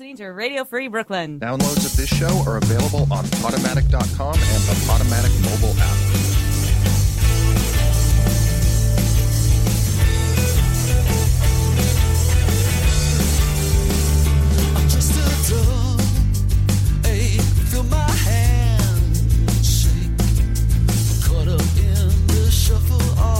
listening 0.00 0.16
to 0.16 0.32
Radio 0.32 0.64
Free 0.64 0.88
Brooklyn. 0.88 1.38
Downloads 1.38 1.84
of 1.84 1.94
this 1.94 2.08
show 2.08 2.42
are 2.46 2.56
available 2.56 3.00
on 3.12 3.26
Podomatic.com 3.42 4.32
and 4.32 4.62
the 4.64 4.72
Podomatic 4.88 5.60
mobile 5.60 5.78
app. 5.78 6.30
shuffle. 22.50 23.39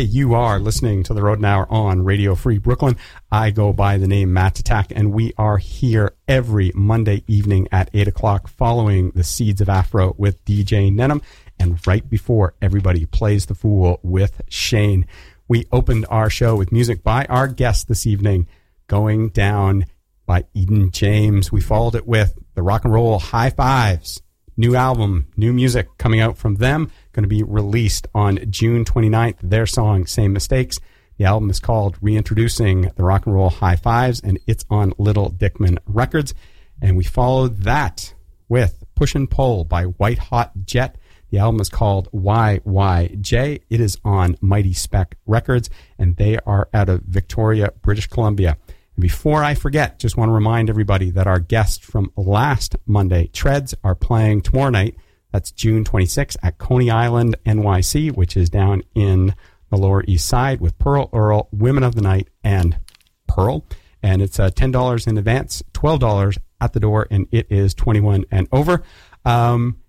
Hey, 0.00 0.06
you 0.06 0.32
are 0.32 0.58
listening 0.58 1.02
to 1.02 1.12
the 1.12 1.22
Rodent 1.22 1.44
Hour 1.44 1.70
on 1.70 2.04
Radio 2.04 2.34
Free 2.34 2.56
Brooklyn. 2.56 2.96
I 3.30 3.50
go 3.50 3.74
by 3.74 3.98
the 3.98 4.06
name 4.06 4.32
Matt 4.32 4.58
Attack, 4.58 4.92
and 4.96 5.12
we 5.12 5.34
are 5.36 5.58
here 5.58 6.14
every 6.26 6.72
Monday 6.74 7.22
evening 7.26 7.68
at 7.70 7.90
8 7.92 8.08
o'clock 8.08 8.48
following 8.48 9.10
the 9.10 9.22
Seeds 9.22 9.60
of 9.60 9.68
Afro 9.68 10.14
with 10.16 10.42
DJ 10.46 10.90
Nenham, 10.90 11.20
and 11.58 11.86
right 11.86 12.08
before 12.08 12.54
everybody 12.62 13.04
plays 13.04 13.44
the 13.44 13.54
fool 13.54 14.00
with 14.02 14.40
Shane. 14.48 15.04
We 15.48 15.66
opened 15.70 16.06
our 16.08 16.30
show 16.30 16.56
with 16.56 16.72
music 16.72 17.02
by 17.02 17.26
our 17.26 17.46
guest 17.46 17.86
this 17.86 18.06
evening, 18.06 18.48
Going 18.86 19.28
Down 19.28 19.84
by 20.24 20.46
Eden 20.54 20.92
James. 20.92 21.52
We 21.52 21.60
followed 21.60 21.94
it 21.94 22.06
with 22.06 22.38
the 22.54 22.62
Rock 22.62 22.86
and 22.86 22.94
Roll 22.94 23.20
HiFives 23.20 24.22
new 24.60 24.76
album, 24.76 25.26
new 25.38 25.52
music 25.54 25.88
coming 25.96 26.20
out 26.20 26.36
from 26.36 26.56
them, 26.56 26.92
going 27.12 27.24
to 27.24 27.28
be 27.28 27.42
released 27.42 28.06
on 28.14 28.38
June 28.50 28.84
29th. 28.84 29.38
Their 29.42 29.66
song, 29.66 30.06
Same 30.06 30.34
Mistakes. 30.34 30.78
The 31.16 31.24
album 31.24 31.48
is 31.48 31.60
called 31.60 31.96
Reintroducing 32.02 32.92
the 32.94 33.02
Rock 33.02 33.24
and 33.26 33.34
Roll 33.34 33.50
HiFives, 33.50 34.22
and 34.22 34.38
it's 34.46 34.66
on 34.70 34.92
Little 34.98 35.30
Dickman 35.30 35.78
Records. 35.86 36.34
And 36.80 36.96
we 36.96 37.04
followed 37.04 37.62
that 37.62 38.14
with 38.48 38.84
Push 38.94 39.14
and 39.14 39.30
Pull 39.30 39.64
by 39.64 39.84
White 39.84 40.18
Hot 40.18 40.52
Jet. 40.64 40.96
The 41.30 41.38
album 41.38 41.60
is 41.60 41.70
called 41.70 42.10
YYJ. 42.12 43.62
It 43.70 43.80
is 43.80 43.98
on 44.04 44.36
Mighty 44.42 44.74
Spec 44.74 45.16
Records, 45.26 45.70
and 45.98 46.16
they 46.16 46.38
are 46.40 46.68
out 46.74 46.88
of 46.90 47.02
Victoria, 47.02 47.72
British 47.80 48.08
Columbia. 48.08 48.58
Before 49.00 49.42
I 49.42 49.54
forget, 49.54 49.98
just 49.98 50.18
want 50.18 50.28
to 50.28 50.34
remind 50.34 50.68
everybody 50.68 51.10
that 51.12 51.26
our 51.26 51.40
guests 51.40 51.78
from 51.78 52.12
last 52.16 52.76
Monday, 52.84 53.28
Treads, 53.28 53.74
are 53.82 53.94
playing 53.94 54.42
tomorrow 54.42 54.68
night. 54.68 54.94
That's 55.32 55.50
June 55.52 55.84
26th 55.84 56.36
at 56.42 56.58
Coney 56.58 56.90
Island, 56.90 57.36
NYC, 57.46 58.14
which 58.14 58.36
is 58.36 58.50
down 58.50 58.82
in 58.94 59.34
the 59.70 59.78
Lower 59.78 60.04
East 60.06 60.28
Side 60.28 60.60
with 60.60 60.78
Pearl 60.78 61.08
Earl, 61.14 61.48
Women 61.50 61.82
of 61.82 61.94
the 61.94 62.02
Night, 62.02 62.28
and 62.44 62.78
Pearl. 63.26 63.64
And 64.02 64.20
it's 64.20 64.38
uh, 64.38 64.50
$10 64.50 65.06
in 65.06 65.16
advance, 65.16 65.62
$12 65.72 66.36
at 66.60 66.74
the 66.74 66.80
door, 66.80 67.06
and 67.10 67.26
it 67.32 67.46
is 67.48 67.72
21 67.74 68.26
and 68.30 68.48
over. 68.52 68.82
Um, 69.24 69.80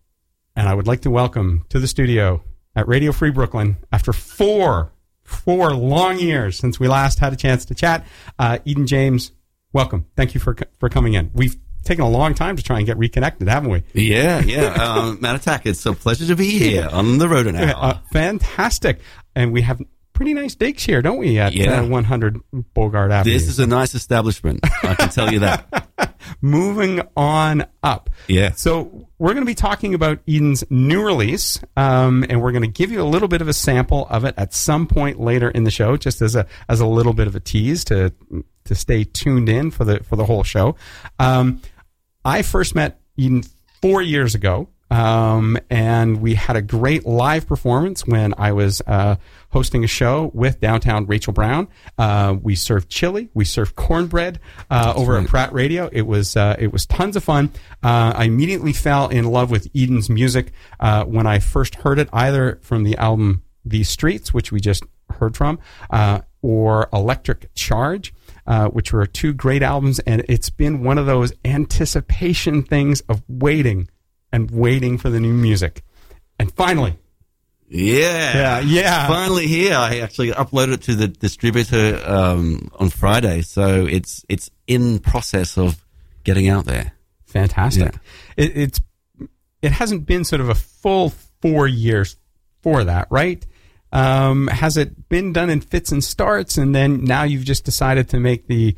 and 0.56 0.70
I 0.70 0.74
would 0.74 0.88
like 0.88 1.02
to 1.02 1.10
welcome 1.10 1.66
to 1.70 1.80
the 1.80 1.88
studio 1.88 2.44
at 2.78 2.88
Radio 2.88 3.12
Free 3.12 3.32
Brooklyn 3.32 3.78
after 3.92 4.14
four 4.14 4.94
four 5.32 5.74
long 5.74 6.20
years 6.20 6.58
since 6.58 6.80
we 6.80 6.88
last 6.88 7.20
had 7.20 7.34
a 7.34 7.36
chance 7.36 7.66
to 7.66 7.76
chat. 7.76 8.06
Uh, 8.38 8.60
Eden 8.66 8.88
James, 8.88 9.32
welcome. 9.74 10.06
Thank 10.16 10.34
you 10.34 10.40
for 10.40 10.56
for 10.80 10.90
coming 10.90 11.14
in. 11.14 11.32
We've 11.34 11.56
taken 11.84 12.04
a 12.04 12.10
long 12.10 12.34
time 12.34 12.56
to 12.58 12.64
try 12.64 12.78
and 12.78 12.86
get 12.86 12.98
reconnected, 12.98 13.48
haven't 13.48 13.72
we? 13.72 13.84
Yeah, 13.94 14.40
yeah. 14.42 14.74
um, 14.74 15.20
Matt 15.20 15.36
Attack, 15.36 15.66
it's 15.66 15.86
a 15.86 15.94
pleasure 15.94 16.28
to 16.28 16.36
be 16.36 16.52
here 16.52 16.88
on 16.92 17.18
the 17.18 17.28
Rodent 17.28 17.58
Hour. 17.58 17.72
Uh, 17.82 17.98
fantastic. 18.12 19.00
And 19.36 19.52
we 19.52 19.62
have 19.62 19.82
pretty 20.22 20.34
nice 20.36 20.54
digs 20.54 20.84
here, 20.84 21.02
don't 21.02 21.18
we, 21.18 21.40
at 21.40 21.54
Yeah. 21.54 21.82
uh, 21.82 21.88
100 21.88 22.40
Bogart 22.76 23.10
Avenue? 23.12 23.34
This 23.34 23.48
is 23.48 23.58
a 23.58 23.66
nice 23.66 23.96
establishment. 23.96 24.60
I 24.84 24.94
can 24.94 25.10
tell 25.10 25.34
you 25.34 25.40
that. 25.40 26.16
Moving 26.42 27.02
on 27.18 27.66
up. 27.82 28.12
Yeah. 28.28 28.52
So 28.52 29.08
we're 29.18 29.34
going 29.34 29.42
to 29.44 29.50
be 29.50 29.56
talking 29.56 29.96
about 29.96 30.20
Eden's 30.28 30.64
new 30.70 31.04
release, 31.04 31.60
um, 31.76 32.24
and 32.30 32.40
we're 32.40 32.52
going 32.52 32.62
to 32.62 32.68
give 32.68 32.92
you 32.92 33.02
a 33.02 33.10
little 33.10 33.28
bit 33.28 33.42
of 33.42 33.48
a 33.48 33.54
sample 33.54 34.06
of 34.12 34.24
it 34.24 34.36
at 34.38 34.54
some 34.54 34.86
point 34.86 35.20
later 35.20 35.50
in 35.50 35.64
the 35.64 35.72
show, 35.72 35.98
just 35.98 36.22
as 36.22 36.36
a 36.36 36.46
as 36.70 36.80
a 36.80 36.86
little 36.86 37.14
bit 37.14 37.26
of 37.26 37.36
a 37.36 37.40
tease 37.40 37.84
to 37.86 38.14
to 38.66 38.76
stay 38.76 39.04
tuned 39.04 39.50
in 39.50 39.72
for 39.72 39.86
the 39.86 40.04
for 40.04 40.16
the 40.18 40.26
whole 40.26 40.44
show. 40.44 40.76
Um, 41.18 41.62
I 42.24 42.44
first 42.44 42.76
met 42.76 43.00
Eden 43.18 43.42
four 43.82 44.04
years 44.04 44.36
ago. 44.36 44.70
Um, 44.92 45.58
and 45.70 46.20
we 46.22 46.36
had 46.36 46.58
a 46.58 46.62
great 46.62 47.06
live 47.06 47.48
performance 47.48 48.06
when 48.06 48.34
I 48.38 48.52
was 48.52 48.82
uh, 48.86 49.16
hosting 49.52 49.84
a 49.84 49.88
show 49.88 50.32
with 50.34 50.60
downtown 50.60 51.06
Rachel 51.06 51.34
Brown. 51.34 51.68
Uh, 51.98 52.36
we 52.42 52.56
served 52.56 52.90
chili, 52.90 53.30
we 53.34 53.46
served 53.46 53.76
cornbread 53.76 54.40
uh, 54.70 54.94
over 54.96 55.18
at 55.18 55.28
Pratt 55.28 55.54
Radio. 55.54 55.90
It 55.92 56.04
was 56.04 56.36
uh, 56.36 56.56
it 56.58 56.72
was 56.74 56.86
tons 56.86 57.16
of 57.16 57.24
fun. 57.24 57.52
Uh, 57.84 58.14
I 58.16 58.26
immediately 58.26 58.74
fell 58.74 59.08
in 59.10 59.26
love 59.26 59.52
with 59.52 59.68
Eden's 59.76 60.10
music 60.10 60.52
uh, 60.80 61.06
when 61.06 61.28
I 61.28 61.40
first 61.40 61.76
heard 61.76 62.00
it, 62.00 62.10
either 62.12 62.60
from 62.62 62.84
the 62.84 62.98
album 62.98 63.44
"These 63.64 63.90
Streets," 63.90 64.34
which 64.34 64.52
we 64.52 64.60
just 64.60 64.84
heard 65.10 65.36
from, 65.36 65.60
uh, 65.90 66.22
or 66.42 66.90
Electric 66.94 67.54
Charge. 67.54 68.14
Uh, 68.48 68.68
which 68.70 68.92
were 68.92 69.06
two 69.06 69.34
great 69.34 69.62
albums, 69.62 70.00
and 70.00 70.26
it's 70.28 70.50
been 70.50 70.84
one 70.84 70.98
of 70.98 71.06
those 71.06 71.32
anticipation 71.46 72.64
things 72.64 73.00
of 73.02 73.22
waiting 73.30 73.88
and 74.34 74.50
waiting 74.50 74.98
for 74.98 75.12
the 75.12 75.20
new 75.20 75.32
music. 75.32 75.84
And 76.40 76.52
finally, 76.52 76.98
Yeah. 77.74 78.38
Yeah, 78.38 78.60
yeah. 78.60 79.08
Finally 79.08 79.48
here. 79.48 79.76
I 79.76 80.00
actually 80.00 80.32
uploaded 80.32 80.74
it 80.74 80.82
to 80.84 80.96
the 80.96 81.08
distributor 81.08 82.02
um, 82.06 82.70
on 82.76 82.90
Friday, 82.90 83.42
so 83.44 83.86
it's 83.86 84.26
it's 84.28 84.52
in 84.68 85.00
process 85.00 85.58
of 85.58 85.84
getting 86.26 86.50
out 86.50 86.66
there. 86.66 86.92
fantastic. 87.26 87.94
Yeah. 87.94 88.44
It, 88.44 88.58
it's 88.58 88.82
it 89.62 89.72
hasn't 89.72 90.06
been 90.06 90.26
sort 90.26 90.42
of 90.42 90.50
a 90.50 90.56
full 90.56 91.14
four 91.42 91.66
years 91.66 92.18
for 92.62 92.84
that, 92.84 93.08
right? 93.10 93.46
Um, 93.94 94.48
has 94.48 94.76
it 94.76 95.08
been 95.10 95.32
done 95.32 95.50
in 95.50 95.62
fits 95.62 95.92
and 95.94 96.04
starts, 96.04 96.58
and 96.58 96.76
then 96.76 97.06
now 97.06 97.24
you've 97.24 97.46
just 97.46 97.64
decided 97.64 98.10
to 98.10 98.20
make 98.20 98.48
the 98.48 98.76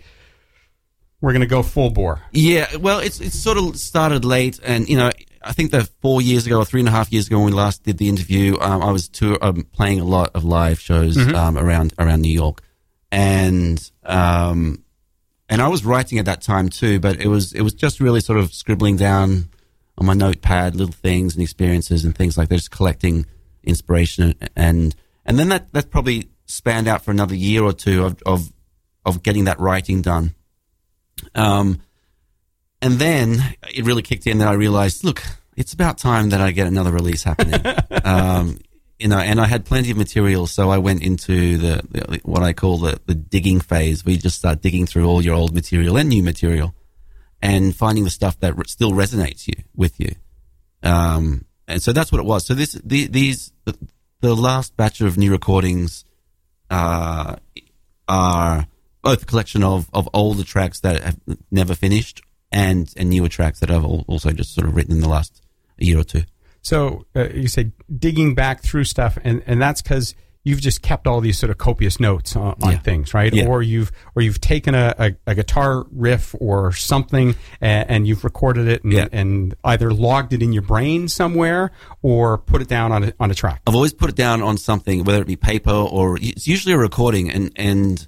we're 1.19 1.31
going 1.31 1.41
to 1.41 1.47
go 1.47 1.63
full 1.63 1.89
bore? 1.89 2.21
Yeah, 2.31 2.75
well, 2.75 2.99
it's 2.99 3.19
it's 3.21 3.39
sort 3.39 3.57
of 3.57 3.77
started 3.77 4.23
late, 4.23 4.59
and 4.63 4.87
you 4.87 4.97
know, 4.97 5.11
I 5.43 5.53
think 5.53 5.71
that 5.71 5.89
four 6.01 6.21
years 6.21 6.45
ago 6.45 6.59
or 6.59 6.65
three 6.65 6.81
and 6.81 6.87
a 6.87 6.91
half 6.91 7.11
years 7.11 7.27
ago 7.27 7.37
when 7.37 7.47
we 7.47 7.51
last 7.51 7.83
did 7.83 7.97
the 7.97 8.09
interview, 8.09 8.57
um, 8.59 8.81
I 8.81 8.91
was 8.91 9.09
tour, 9.09 9.37
um, 9.41 9.63
playing 9.71 9.99
a 9.99 10.05
lot 10.05 10.31
of 10.33 10.43
live 10.43 10.79
shows 10.79 11.17
um, 11.17 11.57
around 11.57 11.93
around 11.99 12.21
New 12.21 12.31
York, 12.31 12.61
and 13.11 13.91
um, 14.03 14.83
and 15.49 15.61
I 15.61 15.67
was 15.67 15.85
writing 15.85 16.19
at 16.19 16.25
that 16.25 16.41
time 16.41 16.69
too, 16.69 16.99
but 16.99 17.19
it 17.19 17.27
was 17.27 17.53
it 17.53 17.61
was 17.61 17.73
just 17.73 17.99
really 17.99 18.21
sort 18.21 18.39
of 18.39 18.53
scribbling 18.53 18.97
down 18.97 19.49
on 19.97 20.05
my 20.05 20.13
notepad 20.13 20.75
little 20.75 20.93
things 20.93 21.35
and 21.35 21.43
experiences 21.43 22.05
and 22.05 22.15
things 22.15 22.37
like 22.37 22.49
that, 22.49 22.55
just 22.55 22.71
collecting 22.71 23.25
inspiration 23.63 24.35
and 24.55 24.95
and 25.25 25.39
then 25.39 25.49
that 25.49 25.71
that 25.73 25.89
probably 25.89 26.29
spanned 26.45 26.87
out 26.87 27.03
for 27.03 27.11
another 27.11 27.35
year 27.35 27.63
or 27.63 27.73
two 27.73 28.03
of 28.03 28.21
of, 28.25 28.51
of 29.05 29.23
getting 29.23 29.45
that 29.45 29.59
writing 29.59 30.01
done. 30.01 30.33
Um, 31.35 31.81
and 32.83 32.99
then 32.99 33.41
it 33.73 33.85
really 33.85 34.01
kicked 34.01 34.27
in 34.27 34.39
that 34.39 34.49
I 34.49 34.53
realized, 34.53 35.05
look, 35.05 35.23
it's 35.55 35.71
about 35.71 35.97
time 35.97 36.29
that 36.31 36.41
I 36.41 36.51
get 36.51 36.67
another 36.67 36.91
release 36.91 37.23
happening. 37.23 37.61
um, 38.03 38.59
you 38.99 39.07
know, 39.07 39.19
and 39.19 39.39
I 39.39 39.45
had 39.45 39.63
plenty 39.63 39.89
of 39.91 39.95
material, 39.95 40.47
so 40.47 40.69
I 40.69 40.79
went 40.79 41.01
into 41.01 41.57
the, 41.57 41.81
the 41.89 42.19
what 42.23 42.43
I 42.43 42.51
call 42.51 42.79
the, 42.79 42.99
the 43.05 43.15
digging 43.15 43.61
phase, 43.61 44.03
We 44.03 44.17
just 44.17 44.37
start 44.37 44.61
digging 44.61 44.85
through 44.85 45.05
all 45.05 45.23
your 45.23 45.33
old 45.33 45.53
material 45.53 45.97
and 45.97 46.09
new 46.09 46.21
material, 46.23 46.75
and 47.41 47.73
finding 47.73 48.03
the 48.03 48.09
stuff 48.09 48.37
that 48.41 48.57
re- 48.57 48.65
still 48.67 48.91
resonates 48.91 49.47
you 49.47 49.63
with 49.73 49.97
you. 50.01 50.15
Um, 50.83 51.45
and 51.69 51.81
so 51.81 51.93
that's 51.93 52.11
what 52.11 52.19
it 52.19 52.25
was. 52.25 52.45
So 52.45 52.53
this, 52.53 52.73
the, 52.83 53.07
these, 53.07 53.53
the, 53.63 53.77
the 54.19 54.35
last 54.35 54.75
batch 54.75 54.99
of 54.99 55.17
new 55.17 55.31
recordings, 55.31 56.03
uh, 56.69 57.37
are 58.09 58.67
both 59.01 59.23
a 59.23 59.25
collection 59.25 59.63
of, 59.63 59.89
of 59.93 60.09
older 60.13 60.43
tracks 60.43 60.81
that 60.81 61.01
have 61.01 61.19
never 61.49 61.75
finished 61.75 62.21
and, 62.53 62.93
and 62.95 63.09
newer 63.09 63.27
tracks 63.29 63.59
that 63.59 63.69
I've 63.71 63.83
also 63.83 64.31
just 64.31 64.53
sort 64.53 64.67
of 64.67 64.75
written 64.75 64.93
in 64.93 65.01
the 65.01 65.09
last 65.09 65.41
year 65.77 65.99
or 65.99 66.03
two. 66.05 66.23
So 66.61 67.05
uh, 67.15 67.27
you 67.29 67.47
say 67.49 67.71
digging 67.99 68.35
back 68.35 68.61
through 68.63 68.85
stuff, 68.85 69.17
and, 69.23 69.43
and 69.45 69.61
that's 69.61 69.81
because 69.81 70.15
you've 70.45 70.61
just 70.61 70.81
kept 70.81 71.07
all 71.07 71.21
these 71.21 71.37
sort 71.37 71.49
of 71.49 71.57
copious 71.57 71.99
notes 71.99 72.35
on, 72.35 72.55
on 72.61 72.71
Yeah. 72.73 72.77
things, 72.79 73.13
right? 73.13 73.33
Yeah. 73.33 73.47
Or 73.47 73.61
you've 73.63 73.91
or 74.15 74.21
you've 74.21 74.39
taken 74.41 74.75
a, 74.75 74.93
a, 74.99 75.11
a 75.27 75.35
guitar 75.35 75.85
riff 75.91 76.35
or 76.39 76.71
something, 76.73 77.35
and, 77.61 77.89
and 77.89 78.07
you've 78.07 78.23
recorded 78.23 78.67
it, 78.67 78.83
and, 78.83 78.93
Yeah. 78.93 79.07
and 79.11 79.55
either 79.63 79.91
logged 79.91 80.31
it 80.33 80.41
in 80.41 80.53
your 80.53 80.61
brain 80.61 81.07
somewhere, 81.07 81.71
or 82.01 82.37
put 82.37 82.61
it 82.61 82.67
down 82.69 82.91
on 82.91 83.03
a, 83.05 83.13
on 83.19 83.31
a 83.31 83.33
track. 83.33 83.61
I've 83.67 83.75
always 83.75 83.93
put 83.93 84.09
it 84.09 84.15
down 84.15 84.41
on 84.41 84.57
something, 84.57 85.03
whether 85.05 85.21
it 85.21 85.27
be 85.27 85.35
paper 85.37 85.71
or 85.71 86.17
it's 86.21 86.47
usually 86.47 86.73
a 86.75 86.77
recording. 86.77 87.29
And, 87.31 87.51
and 87.55 88.05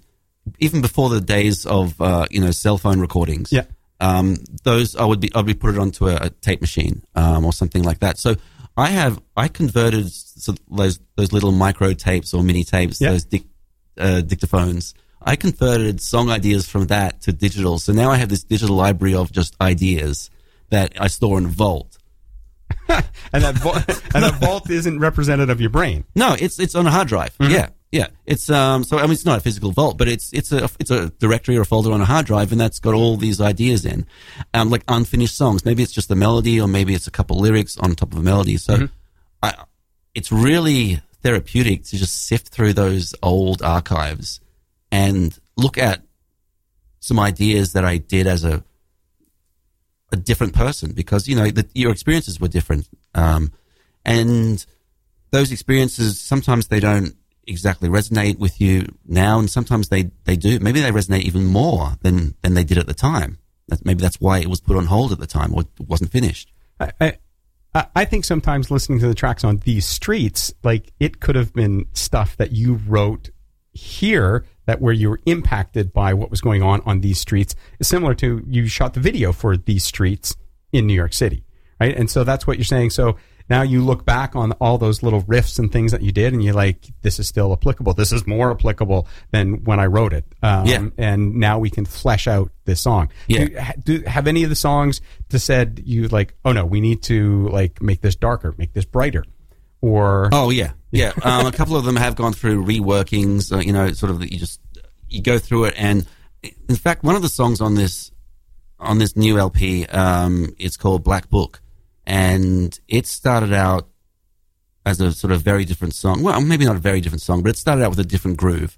even 0.60 0.82
before 0.82 1.10
the 1.10 1.22
days 1.22 1.66
of, 1.66 2.00
uh, 2.02 2.26
you 2.30 2.40
know, 2.42 2.52
cell 2.52 2.78
phone 2.78 3.00
recordings, 3.00 3.52
Yeah. 3.52 3.64
Um, 4.00 4.38
those 4.64 4.96
I 4.96 5.06
would 5.06 5.20
be, 5.20 5.30
I'd 5.34 5.46
be 5.46 5.54
put 5.54 5.74
it 5.76 5.80
onto 5.80 6.08
a, 6.08 6.16
a 6.16 6.30
tape 6.30 6.62
machine, 6.62 7.04
um, 7.16 7.46
or 7.46 7.54
something 7.54 7.84
like 7.84 8.00
that. 8.00 8.18
So 8.18 8.36
I 8.78 8.88
have, 8.90 9.22
I 9.38 9.48
converted 9.48 10.12
so 10.12 10.54
those, 10.70 11.00
those 11.16 11.32
little 11.32 11.52
micro 11.52 11.94
tapes 11.94 12.34
or 12.34 12.44
mini 12.44 12.64
tapes, 12.64 13.00
Yeah. 13.00 13.12
those 13.12 13.24
dic, 13.26 13.44
uh, 13.98 14.22
dictaphones. 14.26 14.94
I 15.22 15.36
converted 15.38 16.02
song 16.02 16.30
ideas 16.30 16.68
from 16.68 16.88
that 16.88 17.22
to 17.24 17.32
digital. 17.34 17.80
So 17.80 17.94
now 17.94 18.12
I 18.12 18.18
have 18.18 18.30
this 18.30 18.44
digital 18.44 18.76
library 18.76 19.16
of 19.16 19.32
just 19.32 19.56
ideas 19.62 20.30
that 20.70 20.94
I 21.00 21.08
store 21.08 21.38
in 21.38 21.46
a 21.46 21.50
vault. 21.50 21.98
And 23.34 23.44
that 23.44 23.56
vo- 23.56 23.74
and 23.74 24.24
that 24.24 24.36
vault 24.42 24.70
isn't 24.70 25.00
representative 25.00 25.50
of 25.50 25.60
your 25.60 25.70
brain. 25.70 26.06
No, 26.16 26.36
it's 26.40 26.60
it's 26.60 26.76
on 26.76 26.86
a 26.88 26.92
hard 26.92 27.08
drive. 27.08 27.36
Mm-hmm. 27.38 27.52
Yeah, 27.52 27.70
yeah. 27.96 28.08
It's 28.26 28.50
um. 28.50 28.84
So 28.84 28.98
I 28.98 29.04
mean, 29.04 29.14
it's 29.14 29.24
not 29.24 29.38
a 29.38 29.42
physical 29.42 29.72
vault, 29.72 29.98
but 29.98 30.10
it's 30.10 30.34
it's 30.34 30.52
a 30.52 30.70
it's 30.82 30.92
a 30.92 31.12
directory 31.12 31.56
or 31.56 31.62
a 31.62 31.66
folder 31.66 31.94
on 31.94 32.02
a 32.02 32.06
hard 32.06 32.26
drive, 32.26 32.52
and 32.52 32.60
that's 32.60 32.80
got 32.80 32.94
all 32.94 33.16
these 33.16 33.40
ideas 33.40 33.86
in, 33.86 34.06
um, 34.54 34.70
like 34.70 34.84
unfinished 34.90 35.38
songs. 35.38 35.64
Maybe 35.64 35.82
it's 35.82 35.94
just 35.94 36.12
a 36.12 36.16
melody, 36.16 36.60
or 36.60 36.68
maybe 36.68 36.94
it's 36.94 37.08
a 37.08 37.12
couple 37.12 37.40
lyrics 37.40 37.78
on 37.78 37.96
top 37.96 38.12
of 38.12 38.20
a 38.20 38.22
melody. 38.22 38.58
So, 38.58 38.76
Mm-hmm. 38.76 38.86
I, 39.44 39.64
it's 40.14 40.30
really 40.30 41.02
therapeutic 41.22 41.84
to 41.86 41.98
just 41.98 42.26
sift 42.26 42.50
through 42.50 42.74
those 42.74 43.16
old 43.24 43.62
archives 43.62 44.42
and 44.92 45.38
look 45.56 45.78
at 45.78 46.02
some 47.00 47.18
ideas 47.20 47.74
that 47.74 47.86
I 47.86 47.98
did 47.98 48.28
as 48.28 48.44
a 48.44 48.62
a 50.12 50.18
different 50.18 50.54
person 50.54 50.92
because 50.92 51.30
you 51.30 51.36
know 51.38 51.50
the, 51.50 51.66
your 51.74 51.94
experiences 51.94 52.42
were 52.42 52.50
different, 52.50 52.90
um, 53.14 53.54
and 54.04 54.66
those 55.32 55.54
experiences 55.54 56.20
sometimes 56.20 56.68
they 56.68 56.82
don't 56.82 57.16
exactly 57.48 57.90
resonate 57.90 58.40
with 58.40 58.60
you 58.60 58.88
now, 59.06 59.40
and 59.40 59.50
sometimes 59.50 59.90
they 59.90 60.12
they 60.26 60.36
do. 60.36 60.60
Maybe 60.60 60.82
they 60.82 60.92
resonate 60.92 61.22
even 61.22 61.46
more 61.46 61.94
than 62.02 62.36
than 62.42 62.54
they 62.54 62.64
did 62.64 62.78
at 62.78 62.88
the 62.88 62.94
time. 62.94 63.40
Maybe 63.84 64.02
that's 64.02 64.22
why 64.22 64.40
it 64.40 64.48
was 64.48 64.62
put 64.62 64.78
on 64.78 64.86
hold 64.86 65.12
at 65.12 65.20
the 65.20 65.28
time 65.28 65.54
or 65.54 65.64
wasn't 65.80 66.12
finished. 66.12 66.52
I, 66.80 66.92
I 67.02 67.18
I 67.96 68.06
think 68.06 68.24
sometimes 68.24 68.72
listening 68.72 69.00
to 69.00 69.08
the 69.08 69.16
tracks 69.16 69.44
on 69.44 69.58
these 69.58 69.86
streets, 69.86 70.54
like 70.64 70.94
it 71.00 71.20
could 71.20 71.36
have 71.36 71.54
been 71.54 71.88
stuff 71.94 72.38
that 72.38 72.52
you 72.52 72.76
wrote 72.88 73.32
here 73.74 74.46
that 74.66 74.82
where 74.82 74.94
you 74.94 75.10
were 75.10 75.20
impacted 75.26 75.92
by 75.92 76.14
what 76.14 76.32
was 76.32 76.40
going 76.42 76.64
on 76.64 76.82
on 76.86 77.02
these 77.02 77.20
streets 77.20 77.54
is 77.80 77.88
similar 77.88 78.16
to 78.16 78.44
you 78.48 78.68
shot 78.68 78.94
the 78.94 79.00
video 79.00 79.34
for 79.34 79.58
these 79.58 79.84
streets 79.84 80.36
in 80.72 80.88
New 80.88 80.94
York 80.94 81.14
City, 81.14 81.44
right? 81.80 81.96
And 81.96 82.10
so 82.10 82.24
that's 82.24 82.48
what 82.48 82.58
you're 82.58 82.66
saying. 82.66 82.92
So 82.92 83.18
now 83.50 83.62
you 83.62 83.84
look 83.84 84.06
back 84.06 84.36
on 84.36 84.52
all 84.54 84.78
those 84.78 85.04
little 85.04 85.22
riffs 85.24 85.60
and 85.60 85.72
things 85.72 85.92
that 85.92 86.02
you 86.02 86.12
did, 86.12 86.34
and 86.34 86.44
you're 86.44 86.54
like, 86.54 86.86
this 87.02 87.20
is 87.20 87.28
still 87.28 87.54
applicable. 87.54 87.94
This 87.94 88.12
is 88.12 88.26
more 88.26 88.52
applicable 88.52 89.08
than 89.32 89.64
when 89.64 89.80
I 89.80 89.86
wrote 89.86 90.14
it. 90.14 90.26
Um, 90.42 90.66
Yeah. 90.66 90.88
And 90.98 91.36
now 91.36 91.60
we 91.60 91.70
can 91.70 91.86
flesh 91.86 92.28
out 92.28 92.52
this 92.66 92.82
song. 92.82 93.10
Yeah. 93.28 93.74
Do, 93.84 94.00
do 94.00 94.06
have 94.06 94.28
any 94.28 94.44
of 94.44 94.50
the 94.50 94.56
songs 94.56 95.02
to 95.30 95.40
said 95.40 95.82
you 95.86 96.08
like? 96.08 96.34
Oh 96.44 96.52
no, 96.54 96.66
we 96.66 96.82
need 96.82 97.04
to 97.04 97.48
like 97.50 97.82
make 97.82 98.02
this 98.02 98.16
darker, 98.16 98.56
make 98.58 98.74
this 98.74 98.86
brighter, 98.86 99.24
or 99.82 100.30
Oh 100.32 100.50
yeah, 100.50 100.72
yeah. 100.92 101.12
Um, 101.24 101.46
a 101.46 101.52
couple 101.52 101.76
of 101.76 101.86
them 101.86 101.96
have 101.96 102.16
gone 102.16 102.34
through 102.34 102.66
reworkings. 102.66 103.52
Uh, 103.52 103.60
you 103.60 103.74
know, 103.74 103.92
sort 103.94 104.12
of 104.12 104.20
that 104.20 104.32
you 104.32 104.40
just 104.40 104.60
you 105.08 105.22
go 105.22 105.38
through 105.38 105.66
it, 105.66 105.76
and 105.78 106.08
in 106.68 106.76
fact, 106.76 107.04
one 107.04 107.16
of 107.16 107.22
the 107.22 107.30
songs 107.30 107.62
on 107.62 107.76
this 107.76 108.12
on 108.80 108.98
this 108.98 109.16
new 109.16 109.38
LP, 109.38 109.86
um, 109.86 110.54
it's 110.58 110.78
called 110.78 111.04
Black 111.04 111.30
Book, 111.30 111.62
and 112.06 112.80
it 112.88 113.08
started 113.08 113.54
out 113.54 113.88
as 114.86 115.02
a 115.02 115.12
sort 115.12 115.34
of 115.34 115.42
very 115.42 115.66
different 115.66 115.94
song. 115.94 116.22
Well, 116.22 116.40
maybe 116.42 116.66
not 116.66 116.76
a 116.76 116.80
very 116.80 117.02
different 117.02 117.22
song, 117.22 117.42
but 117.42 117.50
it 117.50 117.58
started 117.58 117.84
out 117.84 117.90
with 117.90 118.00
a 118.00 118.04
different 118.04 118.38
groove, 118.38 118.78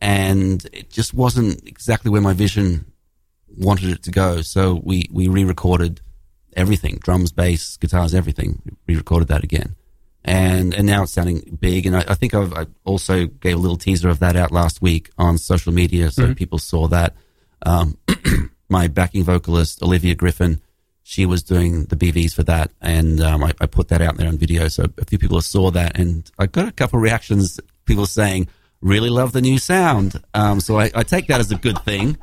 and 0.00 0.64
it 0.72 0.90
just 0.90 1.14
wasn't 1.14 1.66
exactly 1.66 2.10
where 2.10 2.22
my 2.22 2.32
vision 2.32 2.92
wanted 3.56 3.90
it 3.90 4.02
to 4.04 4.10
go. 4.10 4.42
So 4.42 4.80
we 4.82 5.08
we 5.10 5.28
re-recorded 5.28 6.00
everything, 6.56 6.98
drums, 7.02 7.32
bass, 7.32 7.76
guitars, 7.76 8.14
everything. 8.14 8.62
We 8.64 8.94
Re-recorded 8.94 9.28
that 9.28 9.44
again 9.44 9.76
and 10.24 10.72
and 10.74 10.86
now 10.86 11.02
it's 11.02 11.12
sounding 11.12 11.58
big. 11.60 11.86
And 11.86 11.96
I, 11.96 12.04
I 12.08 12.14
think 12.14 12.34
I've, 12.34 12.52
I 12.54 12.66
also 12.84 13.26
gave 13.26 13.56
a 13.56 13.58
little 13.58 13.76
teaser 13.76 14.08
of 14.08 14.20
that 14.20 14.36
out 14.36 14.50
last 14.50 14.80
week 14.80 15.10
on 15.18 15.38
social 15.38 15.72
media, 15.72 16.10
so 16.10 16.34
people 16.34 16.58
saw 16.58 16.88
that. 16.88 17.14
Um, 17.62 17.98
my 18.68 18.88
backing 18.88 19.24
vocalist 19.24 19.82
Olivia 19.82 20.14
Griffin, 20.14 20.60
she 21.06 21.26
was 21.26 21.42
doing 21.42 21.84
the 21.84 21.96
BVs 21.96 22.34
for 22.34 22.42
that, 22.44 22.70
and 22.80 23.20
um, 23.20 23.44
I, 23.44 23.52
I 23.60 23.66
put 23.66 23.88
that 23.88 24.00
out 24.00 24.16
there 24.16 24.26
on 24.26 24.38
video. 24.38 24.68
So 24.68 24.86
a 24.98 25.04
few 25.04 25.18
people 25.18 25.40
saw 25.42 25.70
that, 25.70 25.98
and 25.98 26.28
I 26.38 26.46
got 26.46 26.66
a 26.66 26.72
couple 26.72 26.98
of 26.98 27.02
reactions. 27.02 27.60
People 27.84 28.06
saying, 28.06 28.48
"Really 28.80 29.10
love 29.10 29.32
the 29.32 29.42
new 29.42 29.58
sound." 29.58 30.20
Um, 30.32 30.60
so 30.60 30.78
I, 30.80 30.90
I 30.94 31.02
take 31.02 31.26
that 31.28 31.40
as 31.40 31.52
a 31.52 31.56
good 31.56 31.78
thing, 31.84 32.16